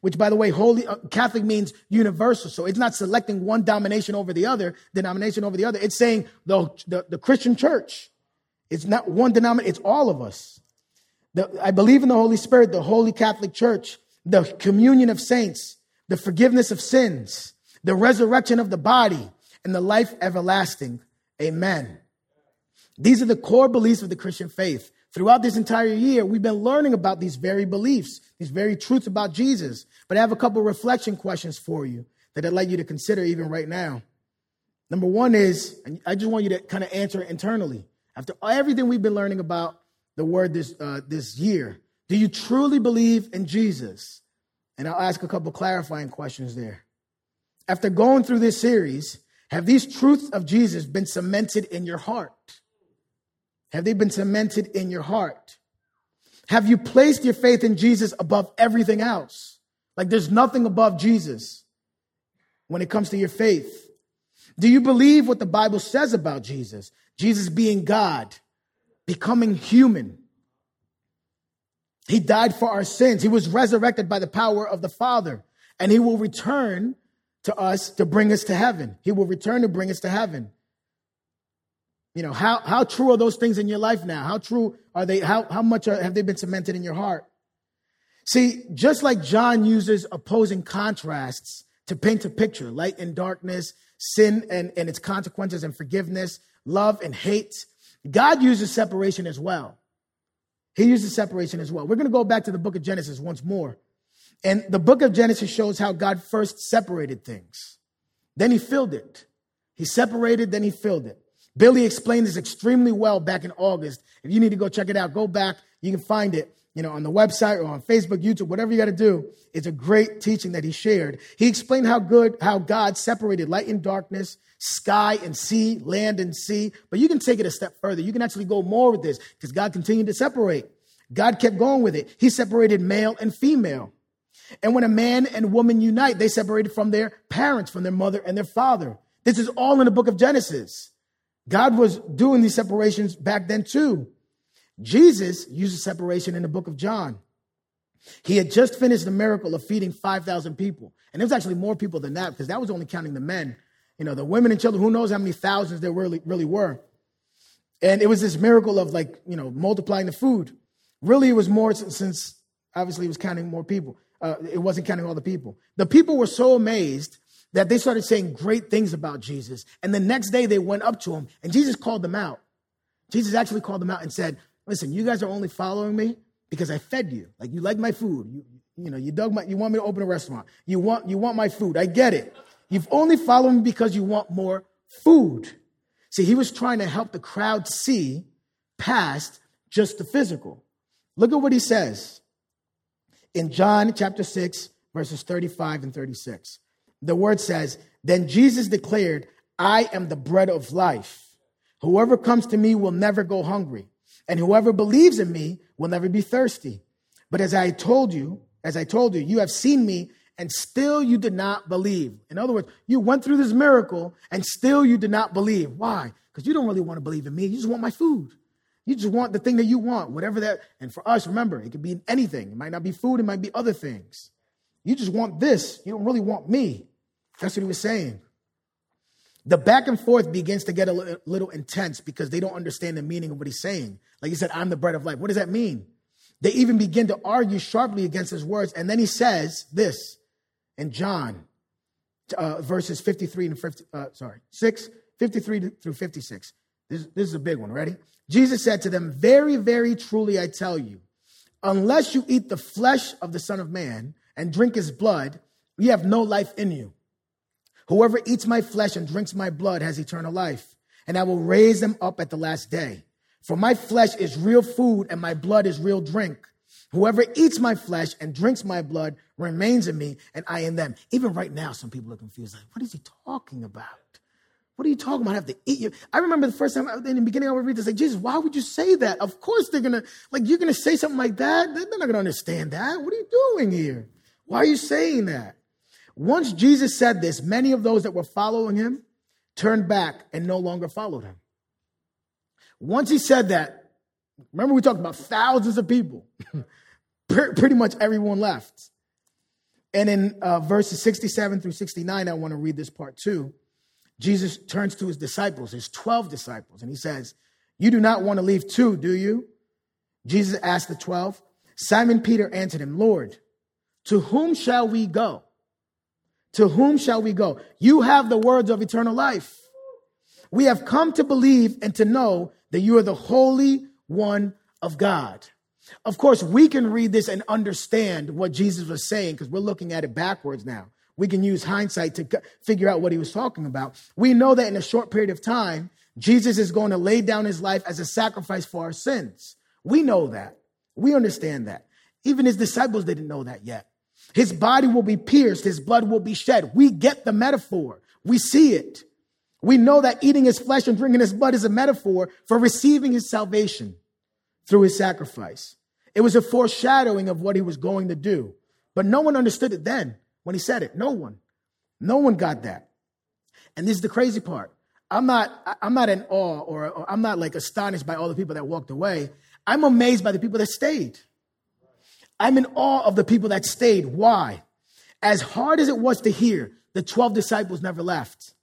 [0.00, 2.50] which by the way, holy uh, Catholic means universal.
[2.50, 5.78] So it's not selecting one domination over the other, denomination over the other.
[5.80, 8.10] It's saying the, the, the Christian church.
[8.70, 10.60] It's not one denomination, it's all of us.
[11.34, 15.76] The, I believe in the Holy Spirit, the Holy Catholic Church, the communion of saints,
[16.08, 19.30] the forgiveness of sins, the resurrection of the body,
[19.64, 21.00] and the life everlasting.
[21.40, 21.98] Amen.
[22.98, 24.90] These are the core beliefs of the Christian faith.
[25.14, 29.32] Throughout this entire year, we've been learning about these very beliefs, these very truths about
[29.32, 29.86] Jesus.
[30.06, 33.24] But I have a couple reflection questions for you that I'd like you to consider
[33.24, 34.02] even right now.
[34.90, 37.86] Number one is, I just want you to kind of answer internally.
[38.16, 39.80] After everything we've been learning about
[40.16, 44.22] the word this, uh, this year, do you truly believe in Jesus?
[44.76, 46.84] And I'll ask a couple clarifying questions there.
[47.66, 49.18] After going through this series,
[49.50, 52.32] have these truths of Jesus been cemented in your heart?
[53.72, 55.58] Have they been cemented in your heart?
[56.48, 59.58] Have you placed your faith in Jesus above everything else?
[59.96, 61.64] Like there's nothing above Jesus
[62.68, 63.90] when it comes to your faith.
[64.58, 66.90] Do you believe what the Bible says about Jesus?
[67.16, 68.34] Jesus being God,
[69.06, 70.18] becoming human.
[72.06, 73.22] He died for our sins.
[73.22, 75.44] He was resurrected by the power of the Father,
[75.78, 76.94] and he will return
[77.42, 78.96] to us to bring us to heaven.
[79.02, 80.50] He will return to bring us to heaven.
[82.18, 84.24] You know, how, how true are those things in your life now?
[84.24, 85.20] How true are they?
[85.20, 87.26] How, how much are, have they been cemented in your heart?
[88.26, 94.44] See, just like John uses opposing contrasts to paint a picture, light and darkness, sin
[94.50, 97.54] and, and its consequences and forgiveness, love and hate,
[98.10, 99.78] God uses separation as well.
[100.74, 101.86] He uses separation as well.
[101.86, 103.78] We're going to go back to the book of Genesis once more.
[104.42, 107.78] And the book of Genesis shows how God first separated things.
[108.36, 109.24] Then he filled it.
[109.76, 111.22] He separated, then he filled it.
[111.58, 114.02] Billy explained this extremely well back in August.
[114.22, 115.56] If you need to go check it out, go back.
[115.82, 118.78] You can find it, you know, on the website or on Facebook, YouTube, whatever you
[118.78, 119.28] got to do.
[119.52, 121.18] It's a great teaching that he shared.
[121.36, 126.34] He explained how good, how God separated light and darkness, sky and sea, land and
[126.34, 126.72] sea.
[126.90, 128.02] But you can take it a step further.
[128.02, 130.66] You can actually go more with this because God continued to separate.
[131.12, 132.14] God kept going with it.
[132.18, 133.92] He separated male and female.
[134.62, 138.22] And when a man and woman unite, they separated from their parents, from their mother
[138.24, 138.98] and their father.
[139.24, 140.90] This is all in the book of Genesis.
[141.48, 144.08] God was doing these separations back then too.
[144.80, 147.18] Jesus uses separation in the book of John.
[148.22, 150.92] He had just finished the miracle of feeding 5,000 people.
[151.12, 153.56] And there was actually more people than that because that was only counting the men.
[153.98, 156.80] You know, the women and children, who knows how many thousands there really, really were.
[157.82, 160.56] And it was this miracle of like, you know, multiplying the food.
[161.00, 162.34] Really, it was more since
[162.74, 163.98] obviously it was counting more people.
[164.20, 165.58] Uh, it wasn't counting all the people.
[165.76, 167.18] The people were so amazed
[167.52, 169.64] that they started saying great things about Jesus.
[169.82, 172.40] And the next day they went up to him and Jesus called them out.
[173.10, 176.16] Jesus actually called them out and said, Listen, you guys are only following me
[176.50, 177.28] because I fed you.
[177.38, 178.28] Like you like my food.
[178.30, 178.44] You,
[178.76, 180.46] you know, you dug my, you want me to open a restaurant.
[180.66, 181.76] You want, you want my food.
[181.76, 182.36] I get it.
[182.68, 184.64] You've only followed me because you want more
[185.02, 185.50] food.
[186.10, 188.26] See, he was trying to help the crowd see
[188.76, 190.62] past just the physical.
[191.16, 192.20] Look at what he says
[193.34, 196.58] in John chapter 6, verses 35 and 36
[197.02, 199.26] the word says, Then Jesus declared,
[199.58, 201.24] I am the bread of life.
[201.80, 203.86] Whoever comes to me will never go hungry,
[204.26, 206.82] and whoever believes in me will never be thirsty.
[207.30, 211.02] But as I told you, as I told you, you have seen me and still
[211.02, 212.18] you did not believe.
[212.30, 215.72] In other words, you went through this miracle and still you did not believe.
[215.72, 216.12] Why?
[216.32, 217.46] Because you don't really want to believe in me.
[217.46, 218.30] You just want my food.
[218.86, 220.60] You just want the thing that you want, whatever that.
[220.80, 222.52] And for us, remember, it could be anything.
[222.52, 224.30] It might not be food, it might be other things.
[224.84, 225.82] You just want this.
[225.84, 226.87] You don't really want me.
[227.40, 228.20] That's what he was saying.
[229.46, 233.02] The back and forth begins to get a little intense because they don't understand the
[233.02, 233.98] meaning of what he's saying.
[234.20, 235.18] Like he said, I'm the bread of life.
[235.18, 235.86] What does that mean?
[236.40, 238.72] They even begin to argue sharply against his words.
[238.72, 240.18] And then he says this
[240.76, 241.44] in John,
[242.36, 246.52] uh, verses 53 and 50, uh, sorry, 6, 53 through 56.
[246.90, 247.72] This, this is a big one.
[247.72, 247.96] Ready?
[248.28, 251.00] Jesus said to them, Very, very truly I tell you,
[251.62, 255.40] unless you eat the flesh of the Son of Man and drink his blood,
[255.78, 256.92] you have no life in you.
[257.88, 261.80] Whoever eats my flesh and drinks my blood has eternal life, and I will raise
[261.80, 263.04] them up at the last day.
[263.42, 266.38] For my flesh is real food and my blood is real drink.
[266.90, 270.96] Whoever eats my flesh and drinks my blood remains in me and I in them.
[271.12, 272.54] Even right now, some people are confused.
[272.54, 273.86] Like, what is he talking about?
[274.76, 275.32] What are you talking about?
[275.32, 275.92] I have to eat you.
[276.12, 278.38] I remember the first time in the beginning I would read this, like, Jesus, why
[278.38, 279.18] would you say that?
[279.20, 281.74] Of course they're gonna, like, you're gonna say something like that.
[281.74, 283.00] They're not gonna understand that.
[283.00, 284.08] What are you doing here?
[284.44, 285.56] Why are you saying that?
[286.18, 289.04] Once Jesus said this, many of those that were following him
[289.54, 291.36] turned back and no longer followed him.
[292.80, 293.92] Once he said that,
[294.52, 296.26] remember we talked about thousands of people.
[297.28, 298.90] Pretty much everyone left.
[299.94, 303.54] And in uh, verses 67 through 69, I want to read this part too.
[304.20, 307.34] Jesus turns to his disciples, his 12 disciples, and he says,
[307.78, 309.46] You do not want to leave too, do you?
[310.26, 311.40] Jesus asked the 12.
[311.76, 313.36] Simon Peter answered him, Lord,
[314.06, 315.44] to whom shall we go?
[316.58, 317.60] To whom shall we go?
[317.78, 319.60] You have the words of eternal life.
[320.50, 324.98] We have come to believe and to know that you are the Holy One of
[324.98, 325.46] God.
[326.04, 329.92] Of course, we can read this and understand what Jesus was saying because we're looking
[329.92, 330.88] at it backwards now.
[331.16, 333.94] We can use hindsight to figure out what he was talking about.
[334.16, 337.44] We know that in a short period of time, Jesus is going to lay down
[337.44, 339.54] his life as a sacrifice for our sins.
[339.84, 340.56] We know that.
[340.96, 341.86] We understand that.
[342.24, 343.87] Even his disciples didn't know that yet.
[344.34, 346.72] His body will be pierced, his blood will be shed.
[346.74, 349.04] We get the metaphor, we see it.
[349.60, 353.12] We know that eating his flesh and drinking his blood is a metaphor for receiving
[353.12, 353.96] his salvation
[354.68, 355.74] through his sacrifice.
[356.14, 358.54] It was a foreshadowing of what he was going to do.
[358.94, 360.96] But no one understood it then when he said it.
[360.96, 361.38] No one.
[362.00, 362.90] No one got that.
[363.76, 364.72] And this is the crazy part.
[365.10, 368.34] I'm not, I'm not in awe or, or I'm not like astonished by all the
[368.34, 369.30] people that walked away.
[369.66, 371.18] I'm amazed by the people that stayed.
[372.40, 374.06] I'm in awe of the people that stayed.
[374.06, 374.62] Why?
[375.22, 378.54] As hard as it was to hear, the 12 disciples never left.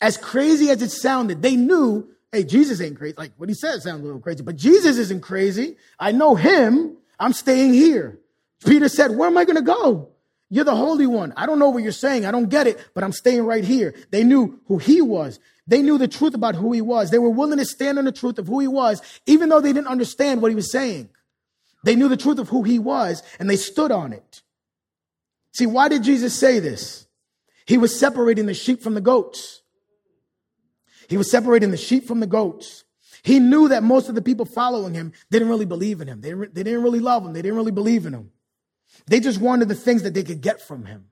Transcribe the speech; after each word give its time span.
As 0.00 0.16
crazy 0.16 0.70
as 0.70 0.82
it 0.82 0.90
sounded, 0.90 1.42
they 1.42 1.56
knew, 1.56 2.08
hey, 2.32 2.44
Jesus 2.44 2.80
ain't 2.80 2.96
crazy. 2.96 3.14
Like 3.16 3.32
what 3.36 3.48
he 3.48 3.54
said 3.54 3.80
sounds 3.80 4.02
a 4.02 4.04
little 4.04 4.20
crazy, 4.20 4.42
but 4.42 4.56
Jesus 4.56 4.98
isn't 4.98 5.22
crazy. 5.22 5.76
I 5.98 6.12
know 6.12 6.34
him. 6.34 6.96
I'm 7.18 7.32
staying 7.32 7.72
here. 7.72 8.18
Peter 8.64 8.88
said, 8.88 9.16
where 9.16 9.28
am 9.28 9.38
I 9.38 9.44
going 9.44 9.56
to 9.56 9.62
go? 9.62 10.10
You're 10.48 10.64
the 10.64 10.76
Holy 10.76 11.06
One. 11.06 11.32
I 11.36 11.46
don't 11.46 11.58
know 11.58 11.70
what 11.70 11.82
you're 11.82 11.92
saying. 11.92 12.24
I 12.24 12.30
don't 12.30 12.48
get 12.48 12.66
it, 12.66 12.78
but 12.94 13.02
I'm 13.02 13.12
staying 13.12 13.44
right 13.44 13.64
here. 13.64 13.94
They 14.10 14.22
knew 14.22 14.60
who 14.66 14.78
he 14.78 15.00
was. 15.00 15.40
They 15.66 15.82
knew 15.82 15.98
the 15.98 16.06
truth 16.08 16.34
about 16.34 16.54
who 16.54 16.72
he 16.72 16.80
was. 16.80 17.10
They 17.10 17.18
were 17.18 17.30
willing 17.30 17.58
to 17.58 17.64
stand 17.64 17.98
on 17.98 18.04
the 18.04 18.12
truth 18.12 18.38
of 18.38 18.46
who 18.46 18.60
he 18.60 18.68
was, 18.68 19.02
even 19.26 19.48
though 19.48 19.60
they 19.60 19.72
didn't 19.72 19.88
understand 19.88 20.40
what 20.40 20.50
he 20.50 20.54
was 20.54 20.70
saying. 20.70 21.08
They 21.86 21.94
knew 21.94 22.08
the 22.08 22.16
truth 22.16 22.40
of 22.40 22.48
who 22.48 22.64
he 22.64 22.80
was 22.80 23.22
and 23.38 23.48
they 23.48 23.54
stood 23.54 23.92
on 23.92 24.12
it. 24.12 24.42
See, 25.52 25.66
why 25.66 25.88
did 25.88 26.02
Jesus 26.02 26.36
say 26.36 26.58
this? 26.58 27.06
He 27.64 27.78
was 27.78 27.96
separating 27.96 28.46
the 28.46 28.54
sheep 28.54 28.82
from 28.82 28.94
the 28.94 29.00
goats. 29.00 29.62
He 31.08 31.16
was 31.16 31.30
separating 31.30 31.70
the 31.70 31.76
sheep 31.76 32.04
from 32.04 32.18
the 32.18 32.26
goats. 32.26 32.82
He 33.22 33.38
knew 33.38 33.68
that 33.68 33.84
most 33.84 34.08
of 34.08 34.16
the 34.16 34.20
people 34.20 34.46
following 34.46 34.94
him 34.94 35.12
didn't 35.30 35.48
really 35.48 35.64
believe 35.64 36.00
in 36.00 36.08
him. 36.08 36.20
They, 36.22 36.32
they 36.32 36.64
didn't 36.64 36.82
really 36.82 36.98
love 36.98 37.24
him. 37.24 37.32
They 37.32 37.42
didn't 37.42 37.56
really 37.56 37.70
believe 37.70 38.04
in 38.04 38.14
him. 38.14 38.32
They 39.06 39.20
just 39.20 39.40
wanted 39.40 39.68
the 39.68 39.76
things 39.76 40.02
that 40.02 40.12
they 40.12 40.24
could 40.24 40.40
get 40.40 40.60
from 40.60 40.86
him. 40.86 41.06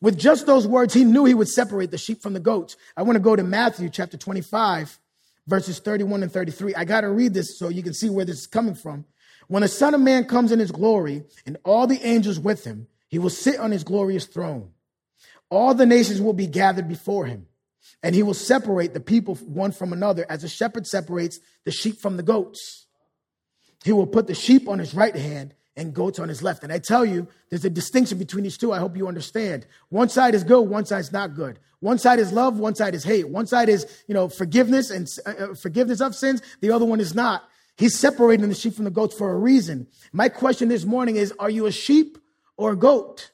With 0.00 0.18
just 0.18 0.46
those 0.46 0.66
words, 0.66 0.92
he 0.92 1.04
knew 1.04 1.24
he 1.24 1.34
would 1.34 1.48
separate 1.48 1.92
the 1.92 1.98
sheep 1.98 2.20
from 2.20 2.32
the 2.32 2.40
goats. 2.40 2.76
I 2.96 3.04
want 3.04 3.14
to 3.14 3.20
go 3.20 3.36
to 3.36 3.44
Matthew 3.44 3.90
chapter 3.90 4.16
25, 4.16 4.98
verses 5.46 5.78
31 5.78 6.24
and 6.24 6.32
33. 6.32 6.74
I 6.74 6.84
got 6.84 7.02
to 7.02 7.10
read 7.10 7.32
this 7.32 7.56
so 7.56 7.68
you 7.68 7.84
can 7.84 7.94
see 7.94 8.10
where 8.10 8.24
this 8.24 8.40
is 8.40 8.46
coming 8.48 8.74
from. 8.74 9.04
When 9.48 9.62
the 9.62 9.68
Son 9.68 9.94
of 9.94 10.00
Man 10.00 10.24
comes 10.24 10.52
in 10.52 10.58
his 10.58 10.72
glory 10.72 11.24
and 11.44 11.56
all 11.64 11.86
the 11.86 12.04
angels 12.04 12.38
with 12.38 12.64
him, 12.64 12.88
he 13.08 13.18
will 13.18 13.30
sit 13.30 13.58
on 13.58 13.70
his 13.70 13.84
glorious 13.84 14.26
throne. 14.26 14.70
All 15.50 15.74
the 15.74 15.86
nations 15.86 16.20
will 16.20 16.32
be 16.32 16.46
gathered 16.46 16.88
before 16.88 17.26
him 17.26 17.46
and 18.02 18.14
he 18.14 18.22
will 18.22 18.34
separate 18.34 18.94
the 18.94 19.00
people 19.00 19.36
one 19.36 19.72
from 19.72 19.92
another 19.92 20.26
as 20.28 20.44
a 20.44 20.48
shepherd 20.48 20.86
separates 20.86 21.38
the 21.64 21.70
sheep 21.70 22.00
from 22.00 22.16
the 22.16 22.22
goats. 22.22 22.86
He 23.84 23.92
will 23.92 24.06
put 24.06 24.26
the 24.26 24.34
sheep 24.34 24.68
on 24.68 24.78
his 24.78 24.94
right 24.94 25.14
hand 25.14 25.54
and 25.76 25.94
goats 25.94 26.18
on 26.18 26.28
his 26.28 26.42
left. 26.42 26.64
And 26.64 26.72
I 26.72 26.78
tell 26.78 27.04
you, 27.04 27.28
there's 27.50 27.64
a 27.64 27.70
distinction 27.70 28.18
between 28.18 28.44
these 28.44 28.56
two. 28.56 28.72
I 28.72 28.78
hope 28.78 28.96
you 28.96 29.06
understand. 29.06 29.66
One 29.90 30.08
side 30.08 30.34
is 30.34 30.42
good, 30.42 30.62
one 30.62 30.86
side's 30.86 31.12
not 31.12 31.34
good. 31.34 31.58
One 31.80 31.98
side 31.98 32.18
is 32.18 32.32
love, 32.32 32.58
one 32.58 32.74
side 32.74 32.94
is 32.94 33.04
hate. 33.04 33.28
One 33.28 33.46
side 33.46 33.68
is, 33.68 33.86
you 34.08 34.14
know, 34.14 34.28
forgiveness 34.28 34.90
and 34.90 35.06
uh, 35.26 35.30
uh 35.30 35.54
forgiveness 35.54 36.00
of 36.00 36.14
sins. 36.14 36.42
The 36.60 36.70
other 36.70 36.86
one 36.86 37.00
is 37.00 37.14
not. 37.14 37.44
He's 37.76 37.98
separating 37.98 38.48
the 38.48 38.54
sheep 38.54 38.74
from 38.74 38.84
the 38.84 38.90
goats 38.90 39.16
for 39.16 39.30
a 39.30 39.36
reason. 39.36 39.86
My 40.12 40.28
question 40.28 40.68
this 40.68 40.84
morning 40.84 41.16
is, 41.16 41.32
are 41.38 41.50
you 41.50 41.66
a 41.66 41.72
sheep 41.72 42.18
or 42.56 42.72
a 42.72 42.76
goat? 42.76 43.30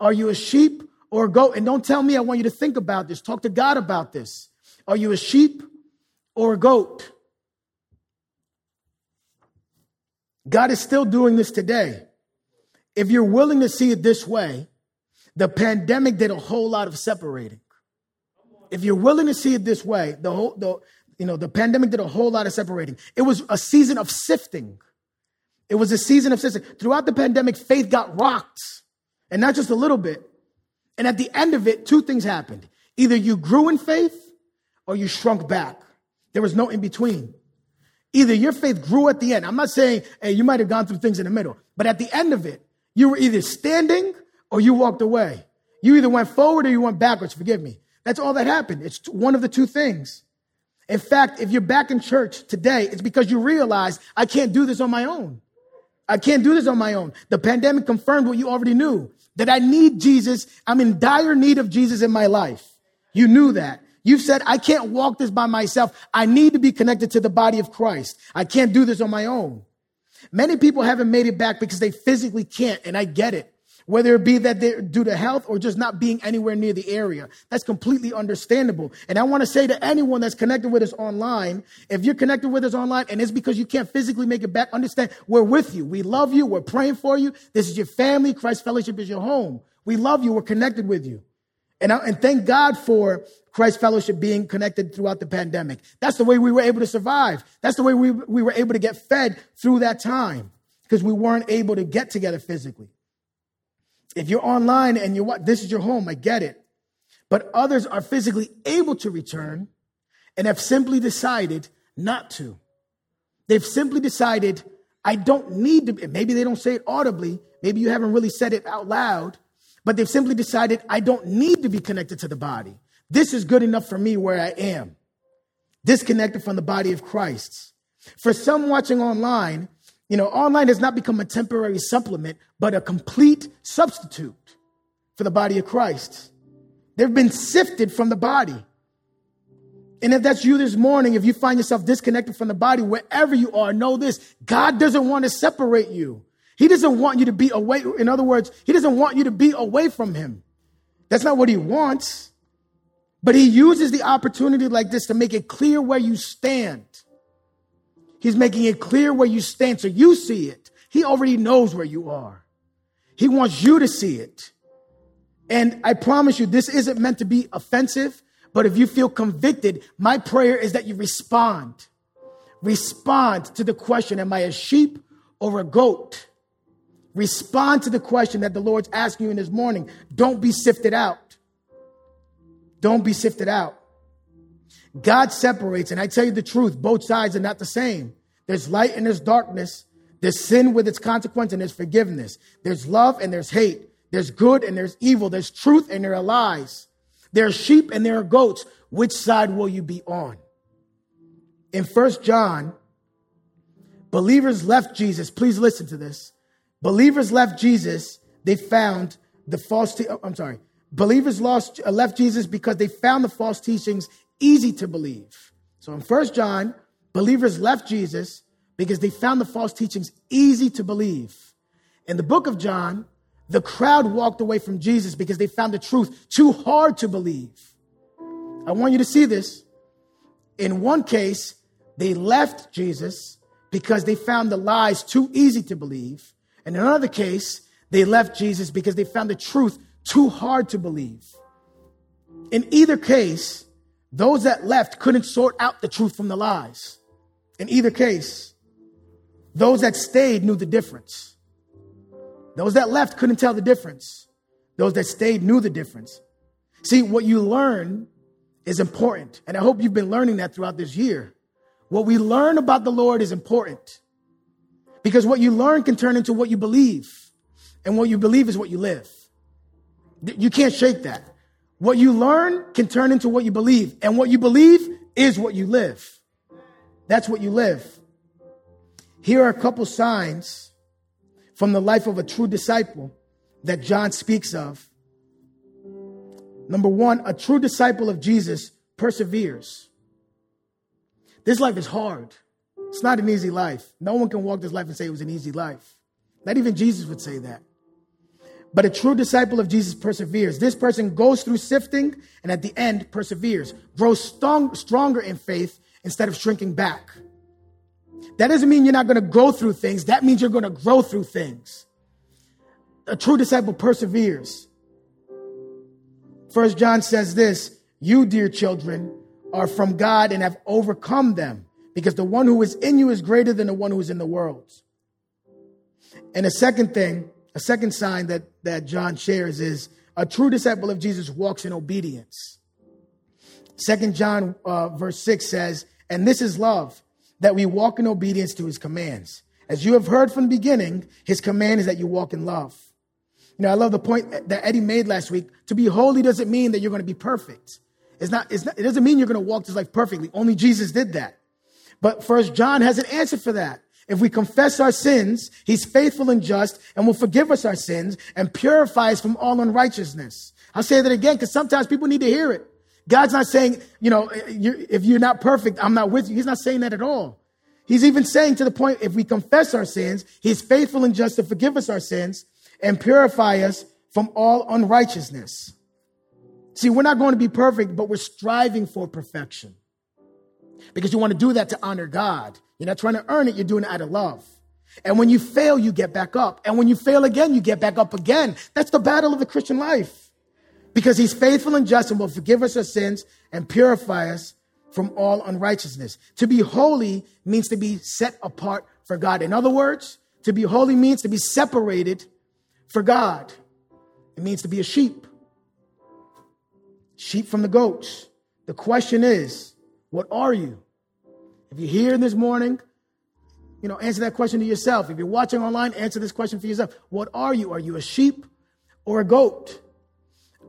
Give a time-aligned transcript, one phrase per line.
[0.00, 1.56] Are you a sheep or a goat?
[1.56, 3.20] and don't tell me I want you to think about this.
[3.20, 4.48] Talk to God about this.
[4.88, 5.62] Are you a sheep
[6.34, 7.12] or a goat?
[10.48, 12.04] God is still doing this today.
[12.96, 14.68] If you're willing to see it this way,
[15.36, 17.60] the pandemic did a whole lot of separating.
[18.70, 20.78] If you're willing to see it this way, the whole the
[21.18, 22.96] you know the pandemic did a whole lot of separating.
[23.16, 24.78] It was a season of sifting.
[25.68, 26.62] It was a season of sifting.
[26.62, 28.60] Throughout the pandemic, faith got rocked,
[29.30, 30.28] and not just a little bit.
[30.98, 32.68] And at the end of it, two things happened.
[32.96, 34.14] Either you grew in faith
[34.86, 35.80] or you shrunk back.
[36.32, 37.34] There was no in between.
[38.12, 39.46] Either your faith grew at the end.
[39.46, 41.98] I'm not saying, hey, you might have gone through things in the middle, but at
[41.98, 44.12] the end of it, you were either standing
[44.50, 45.44] or you walked away.
[45.82, 47.32] You either went forward or you went backwards.
[47.32, 47.80] Forgive me.
[48.04, 48.82] That's all that happened.
[48.82, 50.22] It's one of the two things.
[50.88, 54.66] In fact, if you're back in church today, it's because you realize I can't do
[54.66, 55.40] this on my own.
[56.08, 57.12] I can't do this on my own.
[57.28, 60.46] The pandemic confirmed what you already knew that I need Jesus.
[60.66, 62.68] I'm in dire need of Jesus in my life.
[63.14, 63.82] You knew that.
[64.04, 65.96] You've said, I can't walk this by myself.
[66.12, 68.18] I need to be connected to the body of Christ.
[68.34, 69.62] I can't do this on my own.
[70.30, 73.51] Many people haven't made it back because they physically can't, and I get it.
[73.86, 76.88] Whether it be that they're due to health or just not being anywhere near the
[76.88, 77.28] area.
[77.50, 78.92] That's completely understandable.
[79.08, 82.48] And I want to say to anyone that's connected with us online, if you're connected
[82.48, 85.74] with us online and it's because you can't physically make it back, understand we're with
[85.74, 85.84] you.
[85.84, 86.46] We love you.
[86.46, 87.32] We're praying for you.
[87.52, 88.34] This is your family.
[88.34, 89.60] Christ Fellowship is your home.
[89.84, 90.32] We love you.
[90.32, 91.22] We're connected with you.
[91.80, 95.80] And, I, and thank God for Christ Fellowship being connected throughout the pandemic.
[96.00, 97.44] That's the way we were able to survive.
[97.60, 100.52] That's the way we, we were able to get fed through that time
[100.84, 102.88] because we weren't able to get together physically.
[104.14, 106.60] If you're online and you're this is your home, I get it.
[107.28, 109.68] But others are physically able to return
[110.36, 112.58] and have simply decided not to.
[113.48, 114.62] They've simply decided,
[115.04, 118.52] I don't need to, maybe they don't say it audibly, maybe you haven't really said
[118.52, 119.38] it out loud,
[119.84, 122.78] but they've simply decided, I don't need to be connected to the body.
[123.10, 124.96] This is good enough for me where I am,
[125.84, 127.72] disconnected from the body of Christ.
[128.18, 129.68] For some watching online,
[130.12, 134.56] you know, online has not become a temporary supplement, but a complete substitute
[135.16, 136.30] for the body of Christ.
[136.96, 138.62] They've been sifted from the body.
[140.02, 143.34] And if that's you this morning, if you find yourself disconnected from the body, wherever
[143.34, 146.22] you are, know this God doesn't want to separate you.
[146.58, 147.82] He doesn't want you to be away.
[147.98, 150.42] In other words, He doesn't want you to be away from Him.
[151.08, 152.32] That's not what He wants.
[153.22, 156.84] But He uses the opportunity like this to make it clear where you stand.
[158.22, 160.70] He's making it clear where you stand so you see it.
[160.88, 162.44] He already knows where you are.
[163.16, 164.52] He wants you to see it.
[165.50, 168.22] And I promise you, this isn't meant to be offensive,
[168.54, 171.88] but if you feel convicted, my prayer is that you respond.
[172.62, 175.00] Respond to the question Am I a sheep
[175.40, 176.28] or a goat?
[177.16, 179.90] Respond to the question that the Lord's asking you in this morning.
[180.14, 181.38] Don't be sifted out.
[182.78, 183.81] Don't be sifted out.
[185.00, 188.14] God separates, and I tell you the truth, both sides are not the same.
[188.46, 189.86] There's light and there's darkness.
[190.20, 192.38] There's sin with its consequence and there's forgiveness.
[192.62, 193.88] There's love and there's hate.
[194.10, 195.30] There's good and there's evil.
[195.30, 196.86] There's truth and there are lies.
[197.32, 198.66] There are sheep and there are goats.
[198.90, 200.36] Which side will you be on?
[201.72, 202.74] In First John,
[204.10, 205.30] believers left Jesus.
[205.30, 206.32] Please listen to this.
[206.82, 208.18] Believers left Jesus.
[208.44, 209.16] They found
[209.46, 209.94] the false.
[209.94, 210.58] Te- oh, I'm sorry.
[210.92, 214.08] Believers lost, uh, left Jesus because they found the false teachings
[214.42, 215.52] easy to believe.
[215.80, 216.74] So in First John,
[217.12, 218.42] believers left Jesus
[218.76, 221.34] because they found the false teachings easy to believe.
[222.06, 223.06] In the book of John,
[223.48, 227.50] the crowd walked away from Jesus because they found the truth too hard to believe.
[228.66, 229.62] I want you to see this.
[230.58, 231.54] In one case,
[231.96, 233.38] they left Jesus
[233.70, 236.32] because they found the lies too easy to believe.
[236.64, 240.78] And in another case, they left Jesus because they found the truth too hard to
[240.78, 241.24] believe.
[242.50, 243.64] In either case,
[244.12, 246.98] those that left couldn't sort out the truth from the lies.
[247.58, 248.54] In either case,
[249.54, 251.36] those that stayed knew the difference.
[252.56, 254.28] Those that left couldn't tell the difference.
[254.76, 256.20] Those that stayed knew the difference.
[256.82, 258.08] See, what you learn
[258.66, 259.40] is important.
[259.46, 261.34] And I hope you've been learning that throughout this year.
[261.88, 264.00] What we learn about the Lord is important
[265.02, 267.18] because what you learn can turn into what you believe.
[267.84, 269.10] And what you believe is what you live.
[270.24, 271.31] You can't shake that.
[271.82, 275.52] What you learn can turn into what you believe, and what you believe is what
[275.52, 276.20] you live.
[277.08, 277.84] That's what you live.
[279.20, 280.70] Here are a couple signs
[281.56, 283.12] from the life of a true disciple
[283.64, 284.88] that John speaks of.
[286.68, 289.88] Number one, a true disciple of Jesus perseveres.
[291.44, 292.32] This life is hard.
[292.90, 293.92] It's not an easy life.
[293.98, 295.96] No one can walk this life and say it was an easy life.
[296.46, 297.60] Not even Jesus would say that.
[298.74, 300.58] But a true disciple of Jesus perseveres.
[300.58, 305.78] This person goes through sifting and at the end perseveres, grows strong, stronger in faith
[306.04, 307.10] instead of shrinking back.
[308.38, 310.06] That doesn't mean you're not going to go through things.
[310.06, 311.86] That means you're going to grow through things.
[313.06, 314.68] A true disciple perseveres.
[316.52, 319.14] First John says this, you dear children
[319.52, 323.22] are from God and have overcome them because the one who is in you is
[323.22, 324.72] greater than the one who is in the world.
[326.34, 330.90] And the second thing, a second sign that, that John shares is a true disciple
[330.90, 332.58] of Jesus walks in obedience.
[333.76, 337.02] Second John uh, verse 6 says, And this is love,
[337.40, 339.42] that we walk in obedience to his commands.
[339.68, 342.76] As you have heard from the beginning, his command is that you walk in love.
[343.58, 345.48] You know, I love the point that Eddie made last week.
[345.66, 347.78] To be holy doesn't mean that you're going to be perfect.
[348.20, 350.30] It's not, it's not, it doesn't mean you're going to walk this life perfectly.
[350.32, 351.38] Only Jesus did that.
[352.00, 353.81] But first John has an answer for that.
[354.08, 358.16] If we confess our sins, he's faithful and just and will forgive us our sins
[358.36, 360.52] and purify us from all unrighteousness.
[360.74, 362.66] I'll say that again because sometimes people need to hear it.
[363.08, 366.36] God's not saying, you know, if you're not perfect, I'm not with you.
[366.36, 367.40] He's not saying that at all.
[367.86, 371.36] He's even saying to the point, if we confess our sins, he's faithful and just
[371.36, 372.44] to forgive us our sins
[372.80, 375.72] and purify us from all unrighteousness.
[376.74, 379.74] See, we're not going to be perfect, but we're striving for perfection
[380.94, 382.58] because you want to do that to honor God.
[382.78, 384.44] You're not trying to earn it, you're doing it out of love.
[385.04, 386.60] And when you fail, you get back up.
[386.64, 388.56] And when you fail again, you get back up again.
[388.74, 390.30] That's the battle of the Christian life.
[390.94, 394.54] Because he's faithful and just and will forgive us our sins and purify us
[394.90, 396.18] from all unrighteousness.
[396.36, 399.40] To be holy means to be set apart for God.
[399.40, 402.26] In other words, to be holy means to be separated
[402.88, 403.52] for God.
[404.36, 405.26] It means to be a sheep.
[407.16, 408.28] Sheep from the goats.
[408.66, 409.71] The question is,
[410.12, 410.78] what are you?
[411.70, 412.78] If you're here this morning,
[413.80, 415.08] you know, answer that question to yourself.
[415.08, 416.94] If you're watching online, answer this question for yourself.
[417.08, 417.72] What are you?
[417.72, 418.44] Are you a sheep
[419.06, 419.80] or a goat?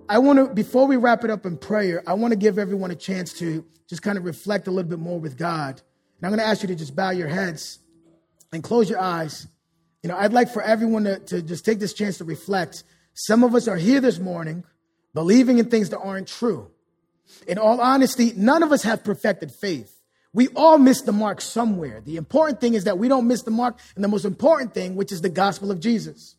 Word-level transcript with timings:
I 0.07 0.19
want 0.19 0.39
to, 0.39 0.53
before 0.53 0.87
we 0.87 0.95
wrap 0.95 1.25
it 1.25 1.29
up 1.29 1.45
in 1.45 1.57
prayer, 1.57 2.01
I 2.07 2.13
want 2.13 2.31
to 2.31 2.37
give 2.37 2.57
everyone 2.57 2.89
a 2.91 2.95
chance 2.95 3.33
to 3.33 3.65
just 3.89 4.01
kind 4.01 4.17
of 4.17 4.23
reflect 4.23 4.67
a 4.67 4.71
little 4.71 4.89
bit 4.89 4.99
more 4.99 5.19
with 5.19 5.37
God. 5.37 5.81
And 6.17 6.25
I'm 6.25 6.29
going 6.31 6.39
to 6.39 6.45
ask 6.45 6.61
you 6.61 6.69
to 6.69 6.75
just 6.75 6.95
bow 6.95 7.09
your 7.09 7.27
heads 7.27 7.79
and 8.53 8.63
close 8.63 8.89
your 8.89 8.99
eyes. 8.99 9.45
You 10.03 10.07
know, 10.07 10.15
I'd 10.15 10.31
like 10.31 10.49
for 10.49 10.61
everyone 10.61 11.03
to, 11.03 11.19
to 11.19 11.41
just 11.41 11.65
take 11.65 11.79
this 11.79 11.93
chance 11.93 12.17
to 12.19 12.23
reflect. 12.23 12.85
Some 13.13 13.43
of 13.43 13.55
us 13.55 13.67
are 13.67 13.75
here 13.75 13.99
this 13.99 14.19
morning 14.19 14.63
believing 15.13 15.59
in 15.59 15.69
things 15.69 15.89
that 15.89 15.99
aren't 15.99 16.29
true. 16.29 16.71
In 17.47 17.57
all 17.57 17.81
honesty, 17.81 18.33
none 18.35 18.63
of 18.63 18.71
us 18.71 18.83
have 18.83 19.03
perfected 19.03 19.51
faith. 19.51 19.99
We 20.33 20.47
all 20.49 20.77
miss 20.77 21.01
the 21.01 21.11
mark 21.11 21.41
somewhere. 21.41 22.01
The 22.01 22.17
important 22.17 22.59
thing 22.59 22.73
is 22.73 22.85
that 22.85 22.97
we 22.97 23.07
don't 23.07 23.27
miss 23.27 23.43
the 23.43 23.51
mark, 23.51 23.79
and 23.95 24.03
the 24.03 24.07
most 24.07 24.25
important 24.25 24.73
thing, 24.73 24.95
which 24.95 25.11
is 25.11 25.21
the 25.21 25.29
gospel 25.29 25.71
of 25.71 25.79
Jesus. 25.79 26.35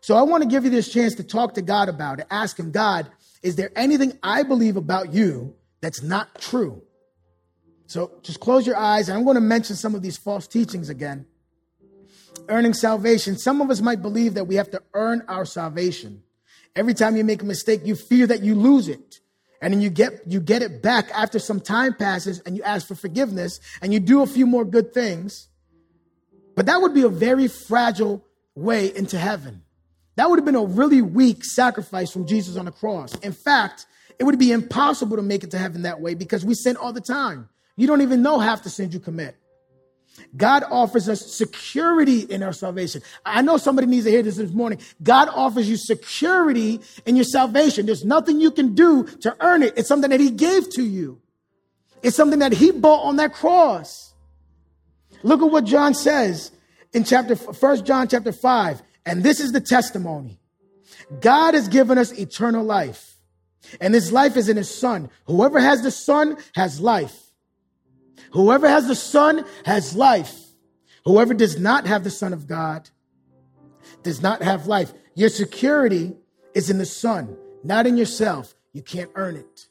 So 0.00 0.16
I 0.16 0.22
want 0.22 0.42
to 0.42 0.48
give 0.48 0.64
you 0.64 0.70
this 0.70 0.92
chance 0.92 1.14
to 1.16 1.24
talk 1.24 1.54
to 1.54 1.62
God 1.62 1.88
about 1.88 2.20
it. 2.20 2.26
Ask 2.30 2.58
Him, 2.58 2.70
God, 2.70 3.10
is 3.42 3.56
there 3.56 3.70
anything 3.76 4.18
I 4.22 4.42
believe 4.42 4.76
about 4.76 5.12
you 5.12 5.54
that's 5.80 6.02
not 6.02 6.40
true? 6.40 6.82
So 7.86 8.12
just 8.22 8.40
close 8.40 8.66
your 8.66 8.76
eyes. 8.76 9.10
I'm 9.10 9.24
going 9.24 9.34
to 9.34 9.40
mention 9.40 9.76
some 9.76 9.94
of 9.94 10.02
these 10.02 10.16
false 10.16 10.46
teachings 10.46 10.88
again. 10.88 11.26
Earning 12.48 12.74
salvation. 12.74 13.36
Some 13.36 13.60
of 13.60 13.70
us 13.70 13.80
might 13.80 14.02
believe 14.02 14.34
that 14.34 14.44
we 14.44 14.56
have 14.56 14.70
to 14.70 14.82
earn 14.94 15.22
our 15.28 15.44
salvation. 15.44 16.22
Every 16.74 16.94
time 16.94 17.16
you 17.16 17.24
make 17.24 17.42
a 17.42 17.46
mistake, 17.46 17.82
you 17.84 17.94
fear 17.94 18.26
that 18.26 18.42
you 18.42 18.54
lose 18.54 18.88
it. 18.88 19.20
And 19.60 19.72
then 19.72 19.80
you 19.80 19.90
get, 19.90 20.20
you 20.26 20.40
get 20.40 20.62
it 20.62 20.82
back 20.82 21.10
after 21.12 21.38
some 21.38 21.60
time 21.60 21.94
passes 21.94 22.40
and 22.40 22.56
you 22.56 22.62
ask 22.62 22.86
for 22.86 22.94
forgiveness 22.94 23.60
and 23.80 23.92
you 23.92 24.00
do 24.00 24.22
a 24.22 24.26
few 24.26 24.46
more 24.46 24.64
good 24.64 24.92
things. 24.92 25.48
But 26.54 26.66
that 26.66 26.80
would 26.80 26.94
be 26.94 27.02
a 27.02 27.08
very 27.08 27.48
fragile 27.48 28.24
way 28.54 28.94
into 28.94 29.18
heaven. 29.18 29.62
That 30.16 30.30
would 30.30 30.38
have 30.38 30.44
been 30.44 30.54
a 30.54 30.64
really 30.64 31.02
weak 31.02 31.44
sacrifice 31.44 32.10
from 32.10 32.26
Jesus 32.26 32.56
on 32.56 32.66
the 32.66 32.72
cross. 32.72 33.14
In 33.18 33.32
fact, 33.32 33.86
it 34.18 34.24
would 34.24 34.38
be 34.38 34.52
impossible 34.52 35.16
to 35.16 35.22
make 35.22 35.42
it 35.42 35.50
to 35.52 35.58
heaven 35.58 35.82
that 35.82 36.00
way 36.00 36.14
because 36.14 36.44
we 36.44 36.54
sin 36.54 36.76
all 36.76 36.92
the 36.92 37.00
time. 37.00 37.48
You 37.76 37.86
don't 37.86 38.02
even 38.02 38.22
know 38.22 38.38
half 38.38 38.62
the 38.62 38.70
sins 38.70 38.94
you 38.94 39.00
commit. 39.00 39.36
God 40.36 40.64
offers 40.70 41.08
us 41.08 41.34
security 41.34 42.20
in 42.20 42.42
our 42.42 42.52
salvation. 42.52 43.02
I 43.24 43.42
know 43.42 43.56
somebody 43.56 43.86
needs 43.86 44.04
to 44.04 44.10
hear 44.10 44.22
this 44.22 44.36
this 44.36 44.52
morning. 44.52 44.78
God 45.02 45.28
offers 45.28 45.68
you 45.68 45.76
security 45.76 46.80
in 47.06 47.16
your 47.16 47.24
salvation. 47.24 47.86
There's 47.86 48.04
nothing 48.04 48.40
you 48.40 48.50
can 48.50 48.74
do 48.74 49.04
to 49.04 49.36
earn 49.40 49.62
it. 49.62 49.74
It's 49.76 49.88
something 49.88 50.10
that 50.10 50.20
He 50.20 50.30
gave 50.30 50.70
to 50.70 50.82
you. 50.82 51.20
It's 52.02 52.16
something 52.16 52.40
that 52.40 52.52
He 52.52 52.70
bought 52.70 53.04
on 53.04 53.16
that 53.16 53.32
cross. 53.32 54.14
Look 55.22 55.40
at 55.40 55.50
what 55.50 55.64
John 55.64 55.94
says 55.94 56.52
in 56.92 57.04
chapter 57.04 57.36
First 57.36 57.84
John 57.84 58.08
chapter 58.08 58.32
5. 58.32 58.82
And 59.06 59.22
this 59.22 59.40
is 59.40 59.52
the 59.52 59.60
testimony. 59.60 60.38
God 61.20 61.54
has 61.54 61.68
given 61.68 61.98
us 61.98 62.12
eternal 62.12 62.64
life. 62.64 63.16
And 63.80 63.94
this 63.94 64.12
life 64.12 64.36
is 64.36 64.48
in 64.48 64.56
his 64.56 64.72
son. 64.72 65.10
Whoever 65.26 65.58
has 65.58 65.82
the 65.82 65.90
son 65.90 66.36
has 66.54 66.80
life. 66.80 67.18
Whoever 68.32 68.68
has 68.68 68.86
the 68.88 68.94
Son 68.94 69.44
has 69.64 69.94
life. 69.94 70.34
Whoever 71.04 71.34
does 71.34 71.58
not 71.58 71.86
have 71.86 72.04
the 72.04 72.10
Son 72.10 72.32
of 72.32 72.46
God 72.46 72.88
does 74.02 74.22
not 74.22 74.42
have 74.42 74.66
life. 74.66 74.92
Your 75.14 75.28
security 75.28 76.14
is 76.54 76.70
in 76.70 76.78
the 76.78 76.86
Son, 76.86 77.36
not 77.62 77.86
in 77.86 77.96
yourself. 77.96 78.54
You 78.72 78.82
can't 78.82 79.10
earn 79.14 79.36
it. 79.36 79.66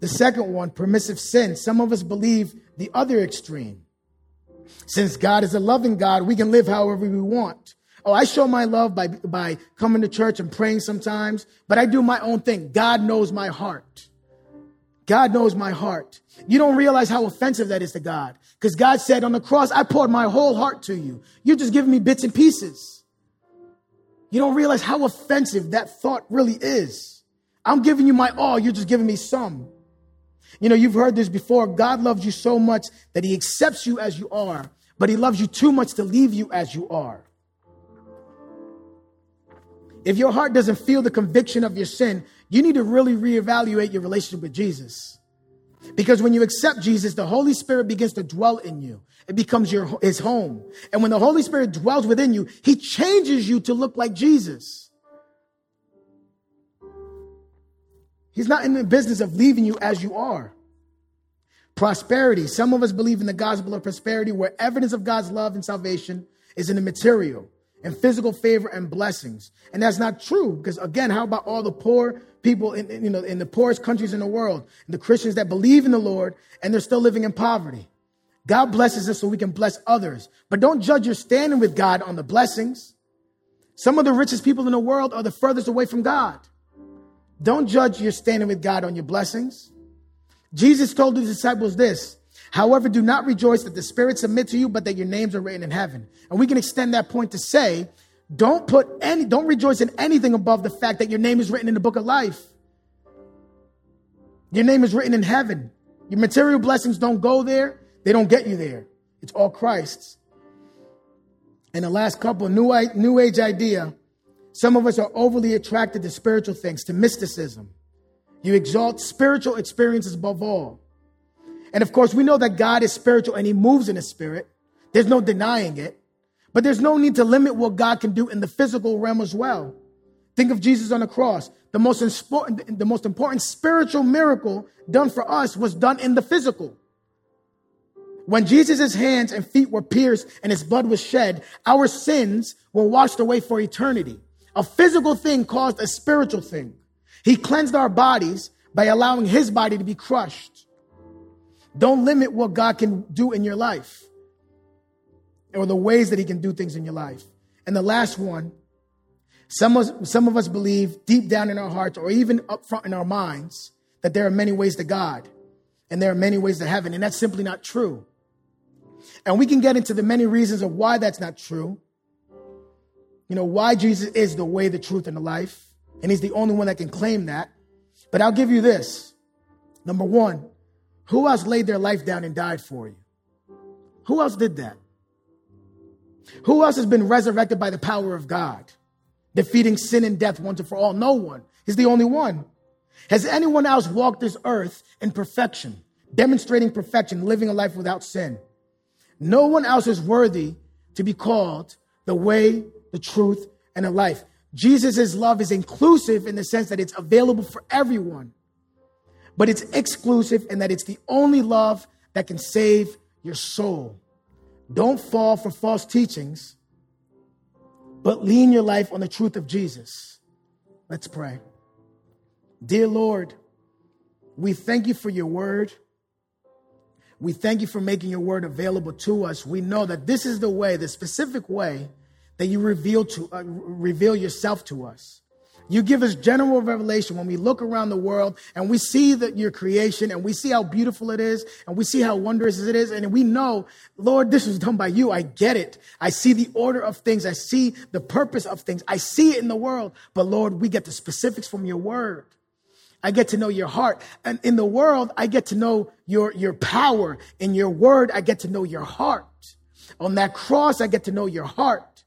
The 0.00 0.08
second 0.08 0.52
one, 0.52 0.70
permissive 0.70 1.18
sin. 1.18 1.56
Some 1.56 1.80
of 1.80 1.92
us 1.92 2.02
believe 2.02 2.54
the 2.76 2.90
other 2.94 3.18
extreme. 3.20 3.82
Since 4.86 5.16
God 5.16 5.44
is 5.44 5.54
a 5.54 5.60
loving 5.60 5.96
God, 5.96 6.22
we 6.22 6.36
can 6.36 6.50
live 6.50 6.66
however 6.66 7.08
we 7.08 7.20
want. 7.20 7.74
Oh, 8.04 8.12
I 8.12 8.24
show 8.24 8.46
my 8.46 8.64
love 8.64 8.94
by, 8.94 9.08
by 9.08 9.58
coming 9.76 10.02
to 10.02 10.08
church 10.08 10.38
and 10.40 10.52
praying 10.52 10.80
sometimes, 10.80 11.46
but 11.66 11.78
I 11.78 11.86
do 11.86 12.00
my 12.00 12.20
own 12.20 12.40
thing. 12.40 12.70
God 12.72 13.02
knows 13.02 13.32
my 13.32 13.48
heart. 13.48 14.08
God 15.08 15.32
knows 15.32 15.54
my 15.54 15.70
heart. 15.70 16.20
You 16.46 16.58
don't 16.58 16.76
realize 16.76 17.08
how 17.08 17.24
offensive 17.24 17.68
that 17.68 17.80
is 17.80 17.92
to 17.92 18.00
God. 18.00 18.36
Because 18.60 18.76
God 18.76 19.00
said 19.00 19.24
on 19.24 19.32
the 19.32 19.40
cross, 19.40 19.70
I 19.70 19.82
poured 19.82 20.10
my 20.10 20.24
whole 20.24 20.54
heart 20.54 20.82
to 20.82 20.94
you. 20.94 21.22
You're 21.42 21.56
just 21.56 21.72
giving 21.72 21.90
me 21.90 21.98
bits 21.98 22.24
and 22.24 22.34
pieces. 22.34 23.04
You 24.30 24.38
don't 24.38 24.54
realize 24.54 24.82
how 24.82 25.04
offensive 25.04 25.70
that 25.70 26.02
thought 26.02 26.26
really 26.28 26.58
is. 26.60 27.24
I'm 27.64 27.80
giving 27.80 28.06
you 28.06 28.12
my 28.12 28.28
all, 28.36 28.58
you're 28.58 28.72
just 28.72 28.86
giving 28.86 29.06
me 29.06 29.16
some. 29.16 29.68
You 30.60 30.68
know, 30.68 30.74
you've 30.74 30.94
heard 30.94 31.16
this 31.16 31.30
before. 31.30 31.66
God 31.66 32.02
loves 32.02 32.24
you 32.24 32.30
so 32.30 32.58
much 32.58 32.86
that 33.14 33.24
he 33.24 33.32
accepts 33.32 33.86
you 33.86 33.98
as 33.98 34.18
you 34.18 34.28
are, 34.28 34.70
but 34.98 35.08
he 35.08 35.16
loves 35.16 35.40
you 35.40 35.46
too 35.46 35.72
much 35.72 35.94
to 35.94 36.04
leave 36.04 36.34
you 36.34 36.52
as 36.52 36.74
you 36.74 36.86
are. 36.90 37.24
If 40.04 40.18
your 40.18 40.32
heart 40.32 40.52
doesn't 40.52 40.78
feel 40.78 41.00
the 41.00 41.10
conviction 41.10 41.64
of 41.64 41.76
your 41.76 41.86
sin, 41.86 42.24
you 42.48 42.62
need 42.62 42.74
to 42.74 42.82
really 42.82 43.14
reevaluate 43.14 43.92
your 43.92 44.02
relationship 44.02 44.42
with 44.42 44.52
Jesus. 44.52 45.18
Because 45.94 46.22
when 46.22 46.34
you 46.34 46.42
accept 46.42 46.80
Jesus, 46.80 47.14
the 47.14 47.26
Holy 47.26 47.54
Spirit 47.54 47.88
begins 47.88 48.14
to 48.14 48.22
dwell 48.22 48.58
in 48.58 48.80
you. 48.80 49.02
It 49.28 49.36
becomes 49.36 49.72
your, 49.72 49.98
his 50.00 50.18
home. 50.18 50.64
And 50.92 51.02
when 51.02 51.10
the 51.10 51.18
Holy 51.18 51.42
Spirit 51.42 51.72
dwells 51.72 52.06
within 52.06 52.32
you, 52.32 52.48
he 52.62 52.76
changes 52.76 53.48
you 53.48 53.60
to 53.60 53.74
look 53.74 53.96
like 53.96 54.14
Jesus. 54.14 54.90
He's 58.32 58.48
not 58.48 58.64
in 58.64 58.74
the 58.74 58.84
business 58.84 59.20
of 59.20 59.34
leaving 59.34 59.64
you 59.64 59.76
as 59.80 60.02
you 60.02 60.14
are. 60.14 60.52
Prosperity. 61.74 62.46
Some 62.46 62.72
of 62.72 62.82
us 62.82 62.92
believe 62.92 63.20
in 63.20 63.26
the 63.26 63.32
gospel 63.32 63.74
of 63.74 63.82
prosperity 63.82 64.32
where 64.32 64.54
evidence 64.58 64.92
of 64.92 65.04
God's 65.04 65.30
love 65.30 65.54
and 65.54 65.64
salvation 65.64 66.26
is 66.56 66.70
in 66.70 66.76
the 66.76 66.82
material 66.82 67.48
and 67.84 67.96
physical 67.96 68.32
favor 68.32 68.68
and 68.68 68.90
blessings. 68.90 69.50
And 69.72 69.82
that's 69.82 69.98
not 69.98 70.20
true 70.20 70.56
because 70.56 70.78
again, 70.78 71.10
how 71.10 71.24
about 71.24 71.46
all 71.46 71.62
the 71.62 71.72
poor 71.72 72.22
people 72.42 72.72
in, 72.72 73.04
you 73.04 73.10
know, 73.10 73.22
in 73.22 73.38
the 73.38 73.46
poorest 73.46 73.82
countries 73.82 74.12
in 74.12 74.20
the 74.20 74.26
world, 74.26 74.66
the 74.88 74.98
Christians 74.98 75.36
that 75.36 75.48
believe 75.48 75.84
in 75.84 75.92
the 75.92 75.98
Lord 75.98 76.34
and 76.62 76.72
they're 76.72 76.80
still 76.80 77.00
living 77.00 77.24
in 77.24 77.32
poverty? 77.32 77.88
God 78.46 78.72
blesses 78.72 79.08
us 79.08 79.18
so 79.18 79.28
we 79.28 79.36
can 79.36 79.50
bless 79.50 79.78
others. 79.86 80.28
But 80.48 80.60
don't 80.60 80.80
judge 80.80 81.06
your 81.06 81.14
standing 81.14 81.60
with 81.60 81.76
God 81.76 82.02
on 82.02 82.16
the 82.16 82.22
blessings. 82.22 82.94
Some 83.74 83.98
of 83.98 84.04
the 84.04 84.12
richest 84.12 84.42
people 84.42 84.66
in 84.66 84.72
the 84.72 84.78
world 84.78 85.12
are 85.14 85.22
the 85.22 85.30
furthest 85.30 85.68
away 85.68 85.86
from 85.86 86.02
God. 86.02 86.40
Don't 87.40 87.68
judge 87.68 88.00
your 88.00 88.10
standing 88.10 88.48
with 88.48 88.62
God 88.62 88.84
on 88.84 88.96
your 88.96 89.04
blessings. 89.04 89.70
Jesus 90.54 90.94
told 90.94 91.16
his 91.16 91.28
disciples 91.28 91.76
this 91.76 92.17
However, 92.50 92.88
do 92.88 93.02
not 93.02 93.26
rejoice 93.26 93.64
that 93.64 93.74
the 93.74 93.82
Spirit 93.82 94.18
submit 94.18 94.48
to 94.48 94.58
you, 94.58 94.68
but 94.68 94.84
that 94.84 94.94
your 94.94 95.06
names 95.06 95.34
are 95.34 95.40
written 95.40 95.62
in 95.62 95.70
heaven. 95.70 96.08
And 96.30 96.38
we 96.38 96.46
can 96.46 96.56
extend 96.56 96.94
that 96.94 97.08
point 97.08 97.32
to 97.32 97.38
say, 97.38 97.88
don't 98.34 98.66
put 98.66 98.86
any, 99.00 99.24
don't 99.24 99.46
rejoice 99.46 99.80
in 99.80 99.90
anything 99.98 100.34
above 100.34 100.62
the 100.62 100.70
fact 100.70 100.98
that 100.98 101.10
your 101.10 101.18
name 101.18 101.40
is 101.40 101.50
written 101.50 101.68
in 101.68 101.74
the 101.74 101.80
book 101.80 101.96
of 101.96 102.04
life. 102.04 102.40
Your 104.52 104.64
name 104.64 104.84
is 104.84 104.94
written 104.94 105.14
in 105.14 105.22
heaven. 105.22 105.70
Your 106.08 106.20
material 106.20 106.58
blessings 106.58 106.98
don't 106.98 107.20
go 107.20 107.42
there. 107.42 107.80
They 108.04 108.12
don't 108.12 108.28
get 108.28 108.46
you 108.46 108.56
there. 108.56 108.86
It's 109.20 109.32
all 109.32 109.50
Christ's. 109.50 110.16
And 111.74 111.84
the 111.84 111.90
last 111.90 112.20
couple, 112.20 112.48
new, 112.48 112.72
new 112.94 113.18
age 113.18 113.38
idea. 113.38 113.94
Some 114.52 114.76
of 114.76 114.86
us 114.86 114.98
are 114.98 115.10
overly 115.14 115.54
attracted 115.54 116.02
to 116.02 116.10
spiritual 116.10 116.54
things, 116.54 116.84
to 116.84 116.92
mysticism. 116.92 117.70
You 118.42 118.54
exalt 118.54 119.00
spiritual 119.00 119.56
experiences 119.56 120.14
above 120.14 120.42
all. 120.42 120.80
And 121.72 121.82
of 121.82 121.92
course, 121.92 122.14
we 122.14 122.24
know 122.24 122.38
that 122.38 122.56
God 122.56 122.82
is 122.82 122.92
spiritual 122.92 123.34
and 123.34 123.46
he 123.46 123.52
moves 123.52 123.88
in 123.88 123.96
the 123.96 124.02
spirit. 124.02 124.48
There's 124.92 125.06
no 125.06 125.20
denying 125.20 125.76
it. 125.76 126.00
But 126.52 126.64
there's 126.64 126.80
no 126.80 126.96
need 126.96 127.16
to 127.16 127.24
limit 127.24 127.56
what 127.56 127.76
God 127.76 128.00
can 128.00 128.12
do 128.12 128.28
in 128.28 128.40
the 128.40 128.48
physical 128.48 128.98
realm 128.98 129.20
as 129.20 129.34
well. 129.34 129.74
Think 130.34 130.50
of 130.50 130.60
Jesus 130.60 130.92
on 130.92 131.00
the 131.00 131.06
cross. 131.06 131.50
The 131.72 131.78
most 131.78 132.00
important, 132.00 132.78
the 132.78 132.86
most 132.86 133.04
important 133.04 133.42
spiritual 133.42 134.02
miracle 134.02 134.66
done 134.90 135.10
for 135.10 135.30
us 135.30 135.56
was 135.56 135.74
done 135.74 136.00
in 136.00 136.14
the 136.14 136.22
physical. 136.22 136.74
When 138.24 138.46
Jesus' 138.46 138.94
hands 138.94 139.32
and 139.32 139.46
feet 139.46 139.70
were 139.70 139.82
pierced 139.82 140.28
and 140.42 140.50
his 140.52 140.62
blood 140.62 140.86
was 140.86 141.02
shed, 141.02 141.42
our 141.66 141.86
sins 141.86 142.56
were 142.72 142.86
washed 142.86 143.20
away 143.20 143.40
for 143.40 143.60
eternity. 143.60 144.20
A 144.54 144.62
physical 144.62 145.14
thing 145.14 145.44
caused 145.44 145.80
a 145.80 145.86
spiritual 145.86 146.40
thing. 146.40 146.74
He 147.24 147.36
cleansed 147.36 147.74
our 147.74 147.88
bodies 147.88 148.50
by 148.74 148.84
allowing 148.84 149.26
his 149.26 149.50
body 149.50 149.78
to 149.78 149.84
be 149.84 149.94
crushed. 149.94 150.66
Don't 151.78 152.04
limit 152.04 152.32
what 152.32 152.54
God 152.54 152.76
can 152.76 153.02
do 153.12 153.32
in 153.32 153.44
your 153.44 153.56
life 153.56 154.02
or 155.54 155.64
the 155.64 155.76
ways 155.76 156.10
that 156.10 156.18
he 156.18 156.24
can 156.24 156.40
do 156.40 156.52
things 156.52 156.76
in 156.76 156.84
your 156.84 156.94
life. 156.94 157.22
And 157.66 157.74
the 157.74 157.82
last 157.82 158.18
one, 158.18 158.52
some 159.48 159.76
of, 159.76 160.06
some 160.06 160.28
of 160.28 160.36
us 160.36 160.48
believe 160.48 161.06
deep 161.06 161.28
down 161.28 161.50
in 161.50 161.58
our 161.58 161.70
hearts 161.70 161.96
or 161.96 162.10
even 162.10 162.40
up 162.48 162.66
front 162.68 162.84
in 162.84 162.92
our 162.92 163.04
minds 163.04 163.72
that 164.02 164.12
there 164.12 164.26
are 164.26 164.30
many 164.30 164.52
ways 164.52 164.76
to 164.76 164.84
God 164.84 165.28
and 165.90 166.02
there 166.02 166.10
are 166.10 166.16
many 166.16 166.36
ways 166.36 166.58
to 166.58 166.66
heaven. 166.66 166.92
And 166.92 167.02
that's 167.02 167.16
simply 167.16 167.44
not 167.44 167.62
true. 167.62 168.04
And 169.24 169.38
we 169.38 169.46
can 169.46 169.60
get 169.60 169.76
into 169.76 169.94
the 169.94 170.02
many 170.02 170.26
reasons 170.26 170.62
of 170.62 170.72
why 170.72 170.98
that's 170.98 171.20
not 171.20 171.36
true. 171.36 171.78
You 173.28 173.36
know, 173.36 173.44
why 173.44 173.74
Jesus 173.74 174.08
is 174.10 174.36
the 174.36 174.44
way, 174.44 174.68
the 174.68 174.78
truth, 174.78 175.06
and 175.06 175.16
the 175.16 175.20
life. 175.20 175.66
And 176.02 176.10
he's 176.10 176.20
the 176.20 176.32
only 176.32 176.54
one 176.54 176.66
that 176.66 176.78
can 176.78 176.88
claim 176.88 177.26
that. 177.26 177.50
But 178.10 178.22
I'll 178.22 178.32
give 178.32 178.50
you 178.50 178.60
this. 178.60 179.12
Number 179.84 180.04
one, 180.04 180.48
who 181.08 181.28
else 181.28 181.46
laid 181.46 181.66
their 181.66 181.78
life 181.78 182.04
down 182.04 182.24
and 182.24 182.34
died 182.34 182.60
for 182.60 182.88
you? 182.88 182.96
Who 184.04 184.20
else 184.20 184.36
did 184.36 184.56
that? 184.56 184.76
Who 186.44 186.64
else 186.64 186.76
has 186.76 186.86
been 186.86 187.08
resurrected 187.08 187.58
by 187.58 187.70
the 187.70 187.78
power 187.78 188.14
of 188.14 188.26
God, 188.26 188.72
defeating 189.34 189.76
sin 189.76 190.04
and 190.04 190.18
death 190.18 190.40
once 190.40 190.60
and 190.60 190.68
for 190.68 190.76
all? 190.76 190.92
No 190.92 191.12
one. 191.12 191.42
He's 191.64 191.76
the 191.76 191.86
only 191.86 192.04
one. 192.04 192.44
Has 193.10 193.24
anyone 193.24 193.64
else 193.64 193.86
walked 193.86 194.20
this 194.20 194.36
earth 194.44 194.82
in 195.00 195.12
perfection, 195.12 195.82
demonstrating 196.14 196.70
perfection, 196.70 197.24
living 197.24 197.48
a 197.48 197.54
life 197.54 197.76
without 197.76 198.04
sin? 198.04 198.38
No 199.20 199.46
one 199.46 199.64
else 199.64 199.86
is 199.86 200.00
worthy 200.00 200.56
to 200.94 201.02
be 201.02 201.14
called 201.14 201.76
the 202.04 202.14
way, 202.14 202.64
the 202.92 202.98
truth, 202.98 203.46
and 203.74 203.84
the 203.84 203.90
life. 203.90 204.24
Jesus' 204.54 205.14
love 205.14 205.40
is 205.40 205.50
inclusive 205.50 206.26
in 206.26 206.34
the 206.34 206.44
sense 206.44 206.68
that 206.68 206.80
it's 206.80 206.96
available 206.96 207.44
for 207.44 207.64
everyone, 207.70 208.32
but 209.38 209.48
it's 209.48 209.62
exclusive 209.70 210.44
in 210.50 210.58
that 210.58 210.72
it's 210.72 210.84
the 210.84 210.98
only 211.06 211.42
love 211.42 211.86
that 212.12 212.26
can 212.26 212.38
save 212.38 212.98
your 213.22 213.36
soul. 213.36 213.96
Don't 214.70 215.00
fall 215.00 215.36
for 215.36 215.52
false 215.52 215.86
teachings, 215.86 216.56
but 218.02 218.24
lean 218.24 218.52
your 218.52 218.62
life 218.62 218.92
on 218.92 218.98
the 218.98 219.06
truth 219.06 219.36
of 219.36 219.46
Jesus. 219.46 220.18
Let's 220.88 221.06
pray. 221.06 221.38
Dear 222.66 222.88
Lord, 222.88 223.32
we 224.36 224.54
thank 224.54 224.88
you 224.88 224.94
for 224.94 225.08
your 225.08 225.26
word. 225.26 225.72
We 227.20 227.32
thank 227.32 227.60
you 227.60 227.68
for 227.68 227.80
making 227.80 228.10
your 228.10 228.20
word 228.20 228.44
available 228.44 228.92
to 228.92 229.24
us. 229.24 229.46
We 229.46 229.60
know 229.60 229.86
that 229.86 230.08
this 230.08 230.26
is 230.26 230.40
the 230.40 230.50
way, 230.50 230.76
the 230.76 230.88
specific 230.88 231.48
way 231.48 231.88
that 232.38 232.46
you 232.46 232.58
reveal 232.58 233.04
to 233.04 233.28
uh, 233.32 233.42
reveal 233.44 234.16
yourself 234.16 234.64
to 234.66 234.84
us. 234.86 235.22
You 235.68 235.82
give 235.82 236.02
us 236.02 236.14
general 236.14 236.62
revelation 236.62 237.16
when 237.16 237.26
we 237.26 237.36
look 237.36 237.60
around 237.60 237.90
the 237.90 237.96
world 237.96 238.38
and 238.54 238.70
we 238.70 238.78
see 238.78 239.14
that 239.14 239.36
your 239.36 239.50
creation 239.50 240.10
and 240.10 240.24
we 240.24 240.32
see 240.32 240.50
how 240.50 240.62
beautiful 240.62 241.10
it 241.10 241.20
is 241.20 241.44
and 241.66 241.76
we 241.76 241.84
see 241.84 242.00
how 242.00 242.16
wondrous 242.16 242.58
it 242.58 242.74
is. 242.74 242.90
And 242.90 243.12
we 243.12 243.22
know, 243.22 243.66
Lord, 243.98 244.30
this 244.30 244.46
was 244.46 244.58
done 244.58 244.76
by 244.76 244.86
you. 244.86 245.10
I 245.10 245.22
get 245.22 245.56
it. 245.56 245.76
I 246.00 246.08
see 246.08 246.32
the 246.32 246.48
order 246.54 246.80
of 246.80 246.98
things. 246.98 247.26
I 247.26 247.32
see 247.32 247.74
the 247.92 248.00
purpose 248.00 248.46
of 248.46 248.62
things. 248.62 248.82
I 248.88 248.96
see 248.96 249.32
it 249.32 249.38
in 249.38 249.48
the 249.48 249.56
world. 249.56 249.92
But 250.14 250.24
Lord, 250.24 250.60
we 250.60 250.70
get 250.70 250.86
the 250.86 250.92
specifics 250.92 251.46
from 251.46 251.66
your 251.66 251.76
word. 251.76 252.24
I 253.02 253.10
get 253.10 253.28
to 253.28 253.36
know 253.36 253.48
your 253.48 253.68
heart. 253.68 254.00
And 254.24 254.40
in 254.42 254.56
the 254.56 254.64
world, 254.64 255.12
I 255.16 255.26
get 255.26 255.46
to 255.46 255.54
know 255.54 255.92
your, 256.06 256.32
your 256.32 256.54
power. 256.54 257.18
In 257.38 257.54
your 257.54 257.70
word, 257.70 258.10
I 258.10 258.22
get 258.22 258.40
to 258.40 258.48
know 258.48 258.64
your 258.64 258.84
heart. 258.84 259.26
On 260.00 260.14
that 260.14 260.34
cross, 260.34 260.80
I 260.80 260.86
get 260.86 261.04
to 261.04 261.12
know 261.12 261.26
your 261.26 261.44
heart. 261.44 262.04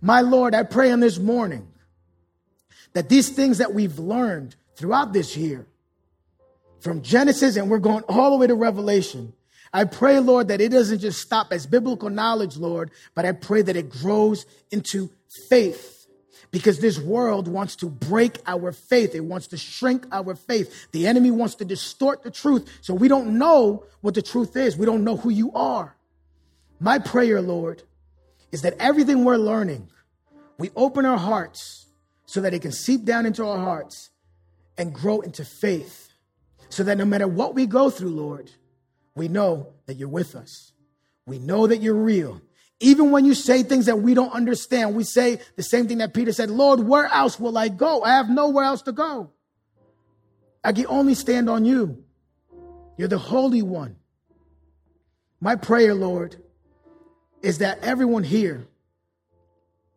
My 0.00 0.22
Lord, 0.22 0.54
I 0.54 0.62
pray 0.62 0.90
on 0.90 1.00
this 1.00 1.18
morning 1.18 1.68
that 2.96 3.10
these 3.10 3.28
things 3.28 3.58
that 3.58 3.74
we've 3.74 3.98
learned 3.98 4.56
throughout 4.74 5.12
this 5.12 5.36
year, 5.36 5.66
from 6.80 7.02
Genesis 7.02 7.56
and 7.56 7.68
we're 7.68 7.78
going 7.78 8.02
all 8.08 8.30
the 8.30 8.38
way 8.38 8.46
to 8.46 8.54
Revelation, 8.54 9.34
I 9.70 9.84
pray, 9.84 10.18
Lord, 10.18 10.48
that 10.48 10.62
it 10.62 10.70
doesn't 10.70 11.00
just 11.00 11.20
stop 11.20 11.48
as 11.52 11.66
biblical 11.66 12.08
knowledge, 12.08 12.56
Lord, 12.56 12.90
but 13.14 13.26
I 13.26 13.32
pray 13.32 13.60
that 13.60 13.76
it 13.76 13.90
grows 13.90 14.46
into 14.70 15.10
faith 15.50 16.06
because 16.50 16.78
this 16.78 16.98
world 16.98 17.48
wants 17.48 17.76
to 17.76 17.90
break 17.90 18.38
our 18.46 18.72
faith. 18.72 19.14
It 19.14 19.20
wants 19.20 19.48
to 19.48 19.58
shrink 19.58 20.06
our 20.10 20.34
faith. 20.34 20.90
The 20.92 21.06
enemy 21.06 21.30
wants 21.30 21.56
to 21.56 21.66
distort 21.66 22.22
the 22.22 22.30
truth 22.30 22.78
so 22.80 22.94
we 22.94 23.08
don't 23.08 23.36
know 23.36 23.84
what 24.00 24.14
the 24.14 24.22
truth 24.22 24.56
is. 24.56 24.74
We 24.74 24.86
don't 24.86 25.04
know 25.04 25.18
who 25.18 25.28
you 25.28 25.52
are. 25.52 25.94
My 26.80 26.98
prayer, 26.98 27.42
Lord, 27.42 27.82
is 28.52 28.62
that 28.62 28.72
everything 28.78 29.22
we're 29.22 29.36
learning, 29.36 29.90
we 30.56 30.70
open 30.74 31.04
our 31.04 31.18
hearts 31.18 31.85
so 32.26 32.40
that 32.40 32.52
it 32.52 32.62
can 32.62 32.72
seep 32.72 33.04
down 33.04 33.24
into 33.24 33.46
our 33.46 33.58
hearts 33.58 34.10
and 34.76 34.92
grow 34.92 35.20
into 35.20 35.44
faith. 35.44 36.10
So 36.68 36.82
that 36.82 36.98
no 36.98 37.04
matter 37.04 37.28
what 37.28 37.54
we 37.54 37.66
go 37.66 37.88
through, 37.88 38.10
Lord, 38.10 38.50
we 39.14 39.28
know 39.28 39.72
that 39.86 39.94
you're 39.94 40.08
with 40.08 40.34
us. 40.34 40.72
We 41.24 41.38
know 41.38 41.66
that 41.66 41.78
you're 41.78 41.94
real. 41.94 42.40
Even 42.80 43.10
when 43.10 43.24
you 43.24 43.34
say 43.34 43.62
things 43.62 43.86
that 43.86 44.00
we 44.00 44.12
don't 44.12 44.32
understand, 44.32 44.94
we 44.94 45.04
say 45.04 45.40
the 45.54 45.62
same 45.62 45.88
thing 45.88 45.98
that 45.98 46.12
Peter 46.12 46.32
said 46.32 46.50
Lord, 46.50 46.80
where 46.80 47.06
else 47.06 47.40
will 47.40 47.56
I 47.56 47.68
go? 47.68 48.02
I 48.02 48.10
have 48.10 48.28
nowhere 48.28 48.64
else 48.64 48.82
to 48.82 48.92
go. 48.92 49.30
I 50.62 50.72
can 50.72 50.86
only 50.88 51.14
stand 51.14 51.48
on 51.48 51.64
you. 51.64 52.04
You're 52.98 53.08
the 53.08 53.18
Holy 53.18 53.62
One. 53.62 53.96
My 55.40 55.54
prayer, 55.54 55.94
Lord, 55.94 56.36
is 57.40 57.58
that 57.58 57.78
everyone 57.82 58.24
here, 58.24 58.66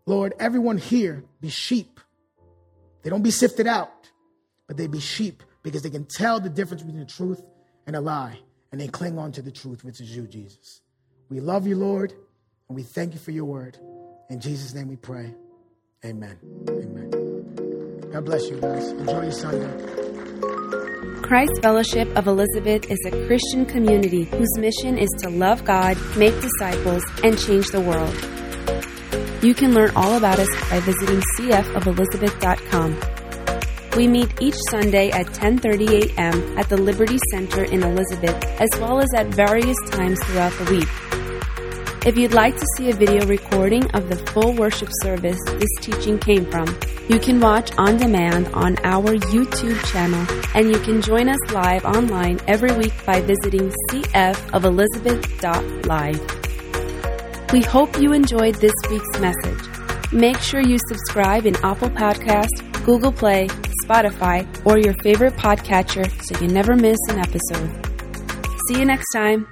Lord, 0.06 0.34
everyone 0.40 0.78
here 0.78 1.24
be 1.42 1.50
sheep 1.50 2.00
they 3.02 3.10
don't 3.10 3.22
be 3.22 3.32
sifted 3.32 3.68
out, 3.68 4.10
but 4.68 4.78
they 4.78 4.88
be 4.88 5.00
sheep 5.00 5.44
because 5.64 5.82
they 5.82 5.90
can 5.90 6.06
tell 6.06 6.40
the 6.40 6.50
difference 6.50 6.84
between 6.84 7.00
the 7.00 7.06
truth 7.06 7.42
and 7.88 7.96
a 7.96 8.02
lie, 8.02 8.40
and 8.72 8.80
they 8.80 8.88
cling 8.88 9.18
on 9.18 9.32
to 9.34 9.42
the 9.42 9.52
truth, 9.52 9.84
which 9.84 10.02
is 10.02 10.16
you, 10.16 10.28
Jesus. 10.28 10.82
We 11.30 11.40
love 11.40 11.68
you, 11.68 11.76
Lord, 11.76 12.14
and 12.68 12.76
we 12.76 12.84
thank 12.84 13.14
you 13.14 13.20
for 13.20 13.32
your 13.32 13.46
word. 13.46 13.78
In 14.30 14.40
Jesus' 14.40 14.74
name 14.74 14.88
we 14.88 14.96
pray. 14.96 15.34
Amen. 16.06 16.38
Amen. 16.70 18.10
God 18.12 18.26
bless 18.26 18.48
you 18.50 18.60
guys. 18.60 18.90
Enjoy 18.90 19.24
your 19.24 19.32
Sunday. 19.32 20.00
Christ 21.22 21.52
Fellowship 21.62 22.08
of 22.18 22.26
Elizabeth 22.28 22.90
is 22.90 22.98
a 23.06 23.28
Christian 23.28 23.66
community 23.66 24.24
whose 24.24 24.58
mission 24.58 24.98
is 24.98 25.10
to 25.20 25.30
love 25.30 25.64
God, 25.64 25.98
make 26.18 26.34
disciples, 26.42 27.04
and 27.24 27.38
change 27.38 27.68
the 27.68 27.82
world. 27.82 28.39
You 29.42 29.54
can 29.54 29.74
learn 29.74 29.92
all 29.96 30.18
about 30.18 30.38
us 30.38 30.50
by 30.70 30.82
visiting 30.82 31.22
cfoelizabeth.com. 31.38 33.00
We 33.96 34.06
meet 34.08 34.34
each 34.42 34.58
Sunday 34.70 35.12
at 35.12 35.28
10:30 35.28 36.04
a.m. 36.04 36.58
at 36.58 36.68
the 36.68 36.76
Liberty 36.76 37.18
Center 37.32 37.64
in 37.64 37.84
Elizabeth, 37.84 38.36
as 38.60 38.68
well 38.82 39.00
as 39.00 39.08
at 39.16 39.28
various 39.28 39.78
times 39.92 40.22
throughout 40.26 40.52
the 40.60 40.66
week. 40.70 40.90
If 42.06 42.18
you'd 42.18 42.34
like 42.34 42.58
to 42.58 42.66
see 42.76 42.90
a 42.90 42.94
video 42.94 43.26
recording 43.28 43.90
of 43.92 44.10
the 44.10 44.18
full 44.32 44.54
worship 44.56 44.90
service 45.04 45.40
this 45.46 45.70
teaching 45.80 46.20
came 46.20 46.44
from, 46.52 46.68
you 47.08 47.18
can 47.20 47.40
watch 47.40 47.72
on 47.78 47.96
demand 47.98 48.50
on 48.54 48.76
our 48.84 49.16
YouTube 49.34 49.82
channel, 49.92 50.28
and 50.54 50.70
you 50.70 50.80
can 50.80 51.02
join 51.02 51.30
us 51.30 51.40
live 51.52 51.86
online 51.86 52.42
every 52.48 52.74
week 52.74 52.94
by 53.06 53.22
visiting 53.22 53.72
cfoelizabeth.live. 53.90 56.39
We 57.52 57.62
hope 57.64 58.00
you 58.00 58.14
enjoyed 58.14 58.56
this 58.56 58.74
week's 58.92 59.20
message. 59.20 60.14
Make 60.14 60.38
sure 60.38 60.62
you 60.62 60.78
subscribe 60.88 61.48
in 61.48 61.56
Apple 61.64 61.90
Podcasts, 61.90 62.86
Google 62.86 63.12
Play, 63.12 63.48
Spotify, 63.84 64.46
or 64.68 64.78
your 64.78 64.94
favorite 65.02 65.34
podcatcher 65.34 66.08
so 66.24 66.40
you 66.40 66.48
never 66.48 66.76
miss 66.76 67.00
an 67.10 67.18
episode. 67.18 67.72
See 68.68 68.78
you 68.78 68.86
next 68.86 69.08
time. 69.16 69.48